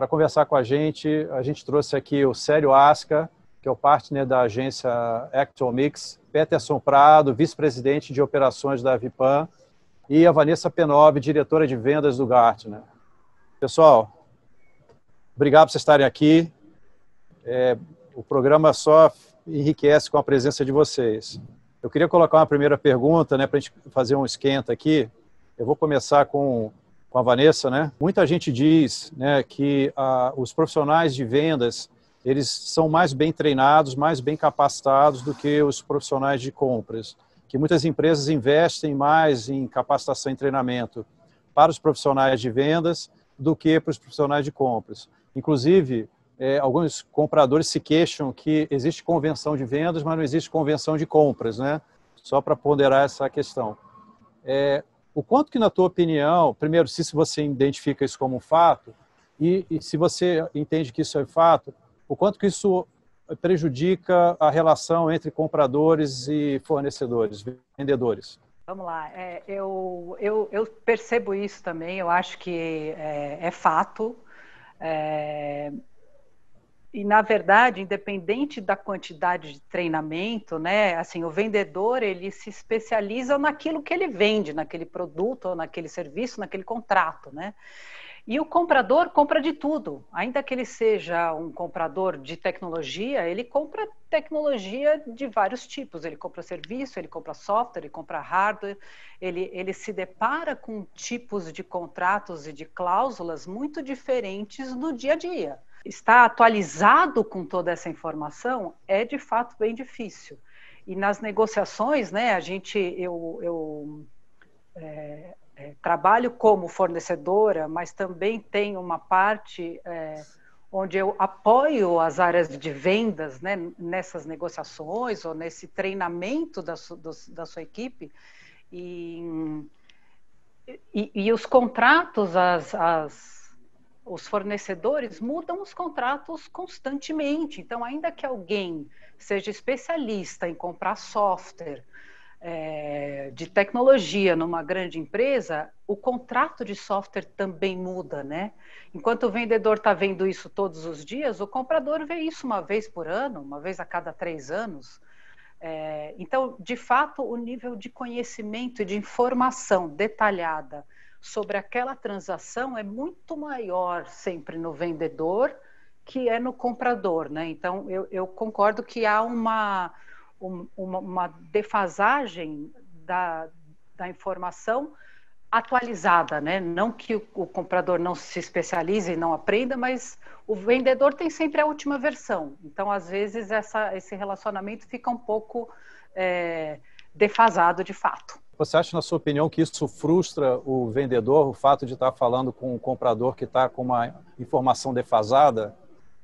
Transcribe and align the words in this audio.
Para 0.00 0.08
conversar 0.08 0.46
com 0.46 0.56
a 0.56 0.62
gente, 0.62 1.28
a 1.30 1.42
gente 1.42 1.62
trouxe 1.62 1.94
aqui 1.94 2.24
o 2.24 2.32
Célio 2.32 2.72
Asca, 2.72 3.28
que 3.60 3.68
é 3.68 3.70
o 3.70 3.76
partner 3.76 4.24
da 4.24 4.40
agência 4.40 4.90
Actualmix, 5.30 6.18
Peterson 6.32 6.80
Prado, 6.80 7.34
vice-presidente 7.34 8.10
de 8.10 8.22
operações 8.22 8.82
da 8.82 8.96
Vipan, 8.96 9.46
e 10.08 10.26
a 10.26 10.32
Vanessa 10.32 10.70
Penob, 10.70 11.20
diretora 11.20 11.66
de 11.66 11.76
vendas 11.76 12.16
do 12.16 12.26
Gartner. 12.26 12.80
Pessoal, 13.60 14.26
obrigado 15.36 15.66
por 15.66 15.72
vocês 15.72 15.82
estarem 15.82 16.06
aqui. 16.06 16.50
É, 17.44 17.76
o 18.14 18.22
programa 18.22 18.72
só 18.72 19.12
enriquece 19.46 20.10
com 20.10 20.16
a 20.16 20.22
presença 20.22 20.64
de 20.64 20.72
vocês. 20.72 21.38
Eu 21.82 21.90
queria 21.90 22.08
colocar 22.08 22.38
uma 22.38 22.46
primeira 22.46 22.78
pergunta, 22.78 23.36
né, 23.36 23.46
para 23.46 23.58
a 23.58 23.60
gente 23.60 23.74
fazer 23.90 24.16
um 24.16 24.24
esquenta 24.24 24.72
aqui. 24.72 25.10
Eu 25.58 25.66
vou 25.66 25.76
começar 25.76 26.24
com, 26.24 26.72
com 27.10 27.18
a 27.18 27.22
Vanessa, 27.22 27.68
né? 27.68 27.90
Muita 28.00 28.24
gente 28.24 28.52
diz, 28.52 29.12
né, 29.16 29.42
que 29.42 29.92
ah, 29.96 30.32
os 30.36 30.52
profissionais 30.52 31.14
de 31.14 31.24
vendas 31.24 31.90
eles 32.24 32.48
são 32.48 32.88
mais 32.88 33.12
bem 33.12 33.32
treinados, 33.32 33.94
mais 33.94 34.20
bem 34.20 34.36
capacitados 34.36 35.22
do 35.22 35.34
que 35.34 35.62
os 35.62 35.82
profissionais 35.82 36.40
de 36.40 36.52
compras. 36.52 37.16
Que 37.48 37.58
muitas 37.58 37.84
empresas 37.84 38.28
investem 38.28 38.94
mais 38.94 39.48
em 39.48 39.66
capacitação 39.66 40.30
e 40.30 40.36
treinamento 40.36 41.04
para 41.54 41.70
os 41.70 41.78
profissionais 41.78 42.40
de 42.40 42.50
vendas 42.50 43.10
do 43.38 43.56
que 43.56 43.80
para 43.80 43.90
os 43.90 43.98
profissionais 43.98 44.44
de 44.44 44.52
compras. 44.52 45.08
Inclusive, 45.34 46.08
é, 46.38 46.58
alguns 46.58 47.02
compradores 47.10 47.68
se 47.68 47.80
queixam 47.80 48.32
que 48.32 48.68
existe 48.70 49.02
convenção 49.02 49.56
de 49.56 49.64
vendas, 49.64 50.02
mas 50.02 50.16
não 50.16 50.22
existe 50.22 50.50
convenção 50.50 50.96
de 50.96 51.06
compras, 51.06 51.58
né? 51.58 51.80
Só 52.16 52.40
para 52.40 52.54
ponderar 52.54 53.04
essa 53.04 53.28
questão. 53.30 53.76
É, 54.44 54.84
o 55.14 55.22
quanto 55.22 55.50
que, 55.50 55.58
na 55.58 55.70
tua 55.70 55.86
opinião, 55.86 56.54
primeiro, 56.54 56.86
se 56.86 57.12
você 57.14 57.44
identifica 57.44 58.04
isso 58.04 58.18
como 58.18 58.36
um 58.36 58.40
fato, 58.40 58.94
e, 59.38 59.66
e 59.70 59.82
se 59.82 59.96
você 59.96 60.46
entende 60.54 60.92
que 60.92 61.02
isso 61.02 61.18
é 61.18 61.26
fato, 61.26 61.74
o 62.08 62.14
quanto 62.14 62.38
que 62.38 62.46
isso 62.46 62.86
prejudica 63.40 64.36
a 64.38 64.50
relação 64.50 65.10
entre 65.10 65.30
compradores 65.30 66.28
e 66.28 66.60
fornecedores, 66.64 67.44
vendedores? 67.76 68.38
Vamos 68.66 68.86
lá, 68.86 69.08
é, 69.08 69.42
eu, 69.48 70.16
eu, 70.20 70.48
eu, 70.52 70.66
percebo 70.66 71.34
isso 71.34 71.62
também, 71.62 71.98
eu 71.98 72.08
acho 72.08 72.38
que 72.38 72.94
é, 72.96 73.38
é 73.40 73.50
fato. 73.50 74.16
É, 74.78 75.72
e 76.92 77.04
na 77.04 77.22
verdade, 77.22 77.80
independente 77.80 78.60
da 78.60 78.76
quantidade 78.76 79.52
de 79.52 79.60
treinamento, 79.60 80.58
né, 80.58 80.96
assim, 80.96 81.24
o 81.24 81.30
vendedor 81.30 82.02
ele 82.02 82.30
se 82.30 82.50
especializa 82.50 83.38
naquilo 83.38 83.82
que 83.82 83.94
ele 83.94 84.08
vende, 84.08 84.52
naquele 84.52 84.84
produto, 84.84 85.50
ou 85.50 85.54
naquele 85.54 85.88
serviço, 85.88 86.40
naquele 86.40 86.64
contrato, 86.64 87.32
né? 87.32 87.54
E 88.26 88.38
o 88.38 88.44
comprador 88.44 89.10
compra 89.10 89.40
de 89.40 89.52
tudo, 89.52 90.04
ainda 90.12 90.42
que 90.42 90.52
ele 90.52 90.64
seja 90.64 91.34
um 91.34 91.50
comprador 91.50 92.18
de 92.18 92.36
tecnologia, 92.36 93.26
ele 93.28 93.42
compra 93.42 93.88
tecnologia 94.08 95.02
de 95.06 95.26
vários 95.26 95.66
tipos. 95.66 96.04
Ele 96.04 96.16
compra 96.16 96.42
serviço, 96.42 96.98
ele 96.98 97.08
compra 97.08 97.32
software, 97.34 97.82
ele 97.82 97.88
compra 97.88 98.20
hardware, 98.20 98.78
ele, 99.20 99.50
ele 99.52 99.72
se 99.72 99.92
depara 99.92 100.54
com 100.54 100.84
tipos 100.94 101.52
de 101.52 101.64
contratos 101.64 102.46
e 102.46 102.52
de 102.52 102.64
cláusulas 102.64 103.46
muito 103.46 103.82
diferentes 103.82 104.74
no 104.74 104.92
dia 104.92 105.14
a 105.14 105.16
dia. 105.16 105.58
Estar 105.84 106.24
atualizado 106.24 107.24
com 107.24 107.44
toda 107.44 107.70
essa 107.70 107.88
informação 107.88 108.74
é 108.86 109.04
de 109.04 109.18
fato 109.18 109.56
bem 109.58 109.74
difícil. 109.74 110.38
E 110.86 110.96
nas 110.96 111.20
negociações, 111.20 112.10
né, 112.10 112.34
a 112.34 112.40
gente, 112.40 112.78
eu, 112.78 113.38
eu 113.42 114.06
é, 114.74 115.34
é, 115.56 115.74
trabalho 115.82 116.30
como 116.30 116.68
fornecedora, 116.68 117.68
mas 117.68 117.92
também 117.92 118.40
tenho 118.40 118.80
uma 118.80 118.98
parte 118.98 119.80
é, 119.84 120.24
onde 120.72 120.96
eu 120.96 121.14
apoio 121.18 121.98
as 121.98 122.20
áreas 122.20 122.48
de 122.48 122.72
vendas 122.72 123.40
né, 123.40 123.56
nessas 123.78 124.24
negociações 124.24 125.24
ou 125.24 125.34
nesse 125.34 125.66
treinamento 125.66 126.62
da, 126.62 126.76
su, 126.76 126.96
do, 126.96 127.10
da 127.28 127.44
sua 127.44 127.62
equipe. 127.62 128.10
E, 128.72 129.64
e, 130.94 131.10
e 131.14 131.32
os 131.32 131.44
contratos, 131.44 132.36
as, 132.36 132.74
as, 132.74 133.39
os 134.12 134.26
fornecedores 134.26 135.20
mudam 135.20 135.62
os 135.62 135.72
contratos 135.72 136.48
constantemente. 136.48 137.60
Então, 137.60 137.84
ainda 137.84 138.10
que 138.10 138.26
alguém 138.26 138.90
seja 139.16 139.50
especialista 139.50 140.48
em 140.48 140.54
comprar 140.54 140.96
software, 140.96 141.84
é, 142.40 143.30
de 143.34 143.48
tecnologia 143.48 144.34
numa 144.34 144.62
grande 144.62 144.98
empresa, 144.98 145.70
o 145.86 145.94
contrato 145.94 146.64
de 146.64 146.74
software 146.74 147.26
também 147.36 147.76
muda, 147.76 148.24
né? 148.24 148.52
Enquanto 148.94 149.24
o 149.24 149.30
vendedor 149.30 149.76
está 149.76 149.92
vendo 149.92 150.26
isso 150.26 150.48
todos 150.48 150.86
os 150.86 151.04
dias, 151.04 151.40
o 151.40 151.46
comprador 151.46 152.06
vê 152.06 152.16
isso 152.16 152.46
uma 152.46 152.60
vez 152.60 152.88
por 152.88 153.06
ano, 153.06 153.40
uma 153.42 153.60
vez 153.60 153.78
a 153.78 153.84
cada 153.84 154.12
três 154.12 154.50
anos. 154.50 155.00
É, 155.60 156.14
então, 156.18 156.56
de 156.58 156.76
fato, 156.76 157.22
o 157.22 157.36
nível 157.36 157.76
de 157.76 157.90
conhecimento 157.90 158.80
e 158.80 158.86
de 158.86 158.96
informação 158.96 159.86
detalhada 159.86 160.84
sobre 161.20 161.56
aquela 161.56 161.94
transação 161.94 162.76
é 162.76 162.82
muito 162.82 163.36
maior 163.36 164.06
sempre 164.06 164.56
no 164.58 164.72
vendedor 164.72 165.54
que 166.04 166.28
é 166.28 166.40
no 166.40 166.52
comprador, 166.52 167.30
né? 167.30 167.46
Então, 167.46 167.88
eu, 167.88 168.08
eu 168.10 168.26
concordo 168.26 168.82
que 168.82 169.06
há 169.06 169.22
uma 169.22 169.92
uma, 170.40 170.98
uma 170.98 171.28
defasagem 171.28 172.72
da, 173.04 173.48
da 173.94 174.08
informação 174.08 174.94
atualizada, 175.50 176.40
né? 176.40 176.60
Não 176.60 176.92
que 176.92 177.16
o, 177.16 177.28
o, 177.34 177.46
comprador 177.46 177.98
não 177.98 178.14
se 178.14 178.38
especialize 178.38 179.12
e 179.12 179.16
não 179.16 179.32
aprenda, 179.32 179.76
mas 179.76 180.18
o 180.46 180.54
vendedor 180.54 181.12
tem 181.12 181.28
sempre 181.28 181.60
a 181.60 181.66
última 181.66 181.98
versão. 181.98 182.56
Então, 182.64 182.90
às 182.90 183.10
vezes, 183.10 183.50
essa, 183.50 183.94
esse 183.96 184.14
relacionamento 184.14 184.86
fica 184.86 185.10
um 185.10 185.18
pouco 185.18 185.68
é, 186.14 186.78
defasado 187.14 187.82
de 187.82 187.92
fato. 187.92 188.38
Você 188.60 188.76
acha, 188.76 188.94
na 188.94 189.00
sua 189.00 189.16
opinião, 189.16 189.48
que 189.48 189.62
isso 189.62 189.88
frustra 189.88 190.60
o 190.66 190.90
vendedor, 190.90 191.48
o 191.48 191.54
fato 191.54 191.86
de 191.86 191.94
estar 191.94 192.12
falando 192.12 192.52
com 192.52 192.74
um 192.74 192.78
comprador 192.78 193.34
que 193.34 193.44
está 193.44 193.70
com 193.70 193.80
uma 193.80 194.14
informação 194.38 194.92
defasada? 194.92 195.74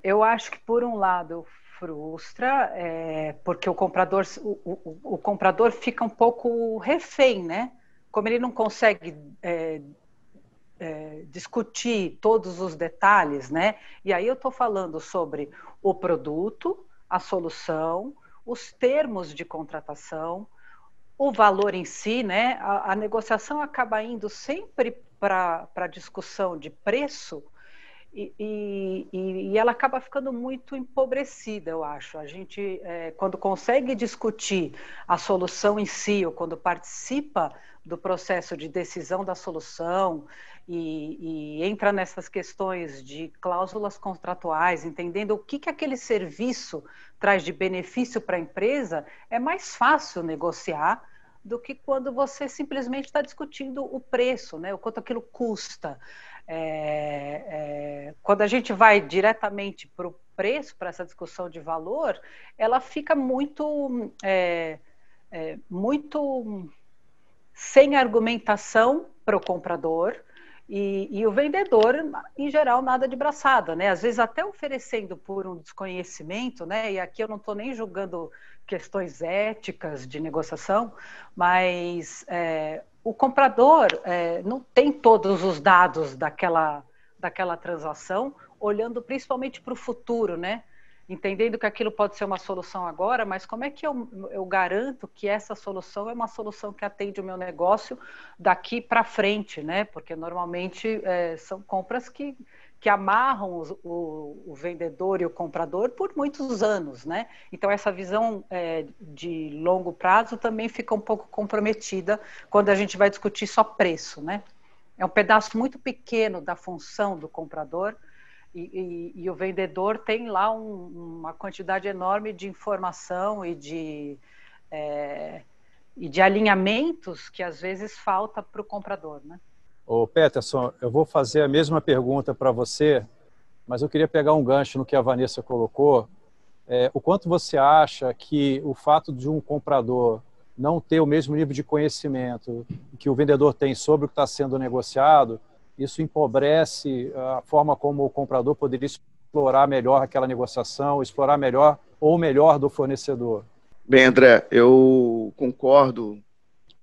Eu 0.05 0.23
acho 0.23 0.51
que, 0.51 0.59
por 0.59 0.85
um 0.85 0.97
lado, 0.97 1.47
frustra, 1.79 2.73
é, 2.75 3.33
porque 3.43 3.71
o 3.71 3.75
comprador, 3.75 4.27
o, 4.43 4.51
o, 4.67 5.15
o, 5.15 5.17
comprador 5.17 5.73
fica 5.73 6.05
um 6.05 6.11
pouco 6.11 6.77
refém, 6.77 7.43
né? 7.43 7.73
Como 8.13 8.29
ele 8.29 8.39
não 8.39 8.53
consegue 8.53 9.17
é, 9.43 9.81
é, 10.79 11.23
discutir 11.31 12.19
todos 12.21 12.61
os 12.61 12.77
detalhes, 12.77 13.49
né? 13.49 13.77
E 14.05 14.13
aí 14.13 14.27
eu 14.27 14.35
estou 14.35 14.51
falando 14.51 15.01
sobre 15.01 15.49
o 15.81 15.95
produto, 15.95 16.85
a 17.09 17.19
solução, 17.19 18.15
os 18.45 18.71
termos 18.73 19.33
de 19.33 19.43
contratação, 19.43 20.47
o 21.19 21.33
valor 21.33 21.75
em 21.75 21.85
si, 21.85 22.23
né? 22.23 22.59
A, 22.61 22.93
a 22.93 22.97
negociação 22.97 23.61
acaba 23.61 24.03
indo 24.03 24.29
sempre 24.29 24.93
para 25.19 25.69
a 25.75 25.87
discussão 25.87 26.59
de 26.59 26.71
preço, 26.71 27.43
e, 28.17 28.33
e, 29.13 29.51
e, 29.53 29.59
ela 29.59 29.73
acaba 29.73 30.01
ficando 30.01 30.33
muito 30.33 30.75
empobrecida, 30.75 31.71
eu 31.71 31.85
acho. 31.85 32.17
A 32.17 32.27
gente, 32.27 32.81
é, 32.83 33.11
quando 33.11 33.37
consegue 33.37 33.95
discutir 33.95 34.73
a 35.07 35.19
solução 35.19 35.79
em 35.79 35.85
si, 35.85 36.25
ou 36.25 36.33
quando 36.33 36.57
participa 36.57 37.53
do 37.85 37.99
processo 37.99 38.57
de 38.57 38.69
decisão 38.69 39.23
da 39.23 39.35
solução 39.35 40.27
e, 40.67 41.59
e 41.61 41.65
entra 41.65 41.93
nessas 41.93 42.27
questões 42.27 43.05
de 43.05 43.29
cláusulas 43.39 43.99
contratuais, 43.99 44.83
entendendo 44.83 45.33
o 45.33 45.39
que, 45.39 45.59
que 45.59 45.69
aquele 45.69 45.97
serviço 45.99 46.83
traz 47.21 47.43
de 47.43 47.53
benefício 47.53 48.19
para 48.19 48.39
a 48.39 48.41
empresa, 48.41 49.05
é 49.29 49.39
mais 49.39 49.77
fácil 49.77 50.23
negociar 50.23 51.03
do 51.47 51.61
que 51.61 51.75
quando 51.75 52.13
você 52.13 52.49
simplesmente 52.49 53.05
está 53.07 53.23
discutindo 53.23 53.85
o 53.85 54.01
preço, 54.01 54.59
né? 54.59 54.75
o 54.75 54.79
quanto 54.79 54.99
aquilo 54.99 55.23
custa. 55.23 55.99
É, 56.49 57.45
é, 57.49 58.15
quando 58.21 58.43
a 58.43 58.47
gente 58.49 58.73
vai 58.73 59.01
diretamente 59.01 59.87
para 59.97 60.09
o 60.09 60.19
preço, 60.35 60.77
para 60.77 60.89
essa 60.89 61.05
discussão 61.05 61.49
de 61.49 61.61
valor, 61.61 62.21
ela 62.59 62.81
fica 62.81 63.15
muito, 63.15 64.13
é, 64.25 64.81
é 65.31 65.59
muito 65.71 66.69
sem 67.55 67.97
argumentação 67.97 69.07
para 69.25 69.37
o 69.37 69.41
comprador 69.41 70.17
e, 70.69 71.09
e, 71.17 71.25
o 71.25 71.31
vendedor, 71.31 71.95
em 72.37 72.51
geral, 72.51 72.83
nada 72.83 73.07
de 73.07 73.15
braçada, 73.15 73.77
né? 73.77 73.89
Às 73.89 74.03
vezes 74.03 74.19
até 74.19 74.45
oferecendo 74.45 75.17
por 75.17 75.47
um 75.47 75.57
desconhecimento, 75.57 76.67
né? 76.67 76.93
E 76.93 76.99
aqui 76.99 77.23
eu 77.23 77.29
não 77.29 77.37
estou 77.37 77.55
nem 77.55 77.73
julgando 77.73 78.33
questões 78.67 79.23
éticas 79.23 80.07
de 80.07 80.19
negociação, 80.21 80.93
mas 81.35 82.25
é, 82.29 82.83
o 83.05 83.15
comprador 83.15 83.87
é, 84.05 84.43
não 84.43 84.61
tem 84.61 84.93
todos 84.93 85.45
os 85.45 85.61
dados 85.61 86.17
daquela, 86.17 86.85
daquela 87.19 87.57
transação, 87.57 88.35
olhando 88.59 89.01
principalmente 89.01 89.61
para 89.61 89.73
o 89.73 89.77
futuro, 89.77 90.37
né? 90.37 90.65
Entendendo 91.09 91.57
que 91.57 91.67
aquilo 91.67 91.93
pode 91.93 92.17
ser 92.17 92.25
uma 92.25 92.37
solução 92.37 92.85
agora, 92.85 93.25
mas 93.25 93.47
como 93.47 93.63
é 93.63 93.71
que 93.71 93.87
eu, 93.87 94.09
eu 94.33 94.45
garanto 94.45 95.07
que 95.07 95.29
essa 95.29 95.55
solução 95.55 96.11
é 96.11 96.13
uma 96.13 96.27
solução 96.27 96.73
que 96.73 96.85
atende 96.85 97.21
o 97.21 97.25
meu 97.25 97.37
negócio 97.37 97.97
daqui 98.37 98.81
para 98.81 99.05
frente, 99.05 99.63
né? 99.63 99.85
Porque 99.85 100.17
normalmente 100.17 101.01
é, 101.05 101.37
são 101.37 101.63
compras 101.63 102.09
que, 102.09 102.37
que 102.81 102.89
amarram 102.89 103.63
o, 103.83 104.43
o, 104.47 104.55
vendedor 104.55 105.21
e 105.21 105.27
o 105.27 105.31
comprador 105.31 105.91
por 105.91 106.13
muitos 106.17 106.63
anos, 106.63 107.05
né? 107.05 107.27
Então 107.51 107.71
essa 107.71 107.91
visão 107.91 108.45
é, 108.51 108.87
de 109.01 109.51
longo 109.51 109.93
prazo 109.93 110.37
também 110.37 110.69
fica 110.69 110.95
um 110.95 111.01
pouco 111.01 111.27
comprometida 111.29 112.21
quando 112.51 112.69
a 112.69 112.75
gente 112.75 112.97
vai 112.97 113.09
discutir 113.09 113.47
só 113.47 113.65
preço, 113.65 114.21
né? 114.23 114.43
É 114.99 115.05
um 115.05 115.09
pedaço 115.09 115.57
muito 115.59 115.79
pequeno 115.79 116.41
da 116.41 116.55
função 116.55 117.19
do 117.19 117.29
comprador 117.29 117.97
e, 118.55 119.13
e, 119.15 119.23
e 119.25 119.31
o 119.31 119.35
vendedor 119.35 119.99
tem 119.99 120.29
lá 120.29 120.51
um, 120.51 121.19
uma 121.19 121.33
quantidade 121.33 121.89
enorme 121.89 122.33
de 122.33 122.47
informação 122.47 123.45
e 123.45 123.55
de 123.55 124.19
é, 124.71 125.43
e 125.97 126.09
de 126.09 126.21
alinhamentos 126.21 127.31
que 127.31 127.43
às 127.43 127.61
vezes 127.61 127.97
falta 127.97 128.43
para 128.43 128.61
o 128.61 128.65
comprador, 128.65 129.23
né? 129.25 129.41
Ô 129.87 130.05
Peterson, 130.05 130.73
eu 130.81 130.91
vou 130.91 131.05
fazer 131.05 131.43
a 131.43 131.49
mesma 131.49 131.81
pergunta 131.81 132.35
para 132.35 132.51
você, 132.51 133.07
mas 133.65 133.83
eu 133.83 133.89
queria 133.89 134.09
pegar 134.09 134.35
um 134.35 134.43
gancho 134.43 134.79
no 134.79 134.85
que 134.85 134.97
a 134.97 135.01
Vanessa 135.01 135.45
colocou. 135.45 136.09
É, 136.67 136.91
o 136.93 137.01
quanto 137.01 137.29
você 137.29 137.57
acha 137.57 138.13
que 138.13 138.61
o 138.65 138.75
fato 138.75 139.13
de 139.13 139.29
um 139.29 139.41
comprador 139.41 140.21
não 140.59 140.81
ter 140.81 140.99
o 140.99 141.07
mesmo 141.07 141.37
nível 141.37 141.55
de 141.55 141.63
conhecimento 141.63 142.67
que 142.99 143.09
o 143.09 143.15
vendedor 143.15 143.55
tem 143.55 143.77
sobre 143.77 144.07
o 144.07 144.09
que 144.09 144.13
está 144.13 144.27
sendo 144.27 144.59
negociado, 144.59 145.39
isso 145.79 146.03
empobrece 146.03 147.13
a 147.15 147.43
forma 147.45 147.77
como 147.77 148.05
o 148.05 148.11
comprador 148.11 148.57
poderia 148.57 148.87
explorar 148.87 149.69
melhor 149.69 150.03
aquela 150.03 150.27
negociação, 150.27 151.01
explorar 151.01 151.39
melhor 151.39 151.79
ou 152.01 152.19
melhor 152.19 152.59
do 152.59 152.69
fornecedor? 152.69 153.45
Bem, 153.85 154.07
André, 154.07 154.49
eu 154.51 155.33
concordo 155.37 156.19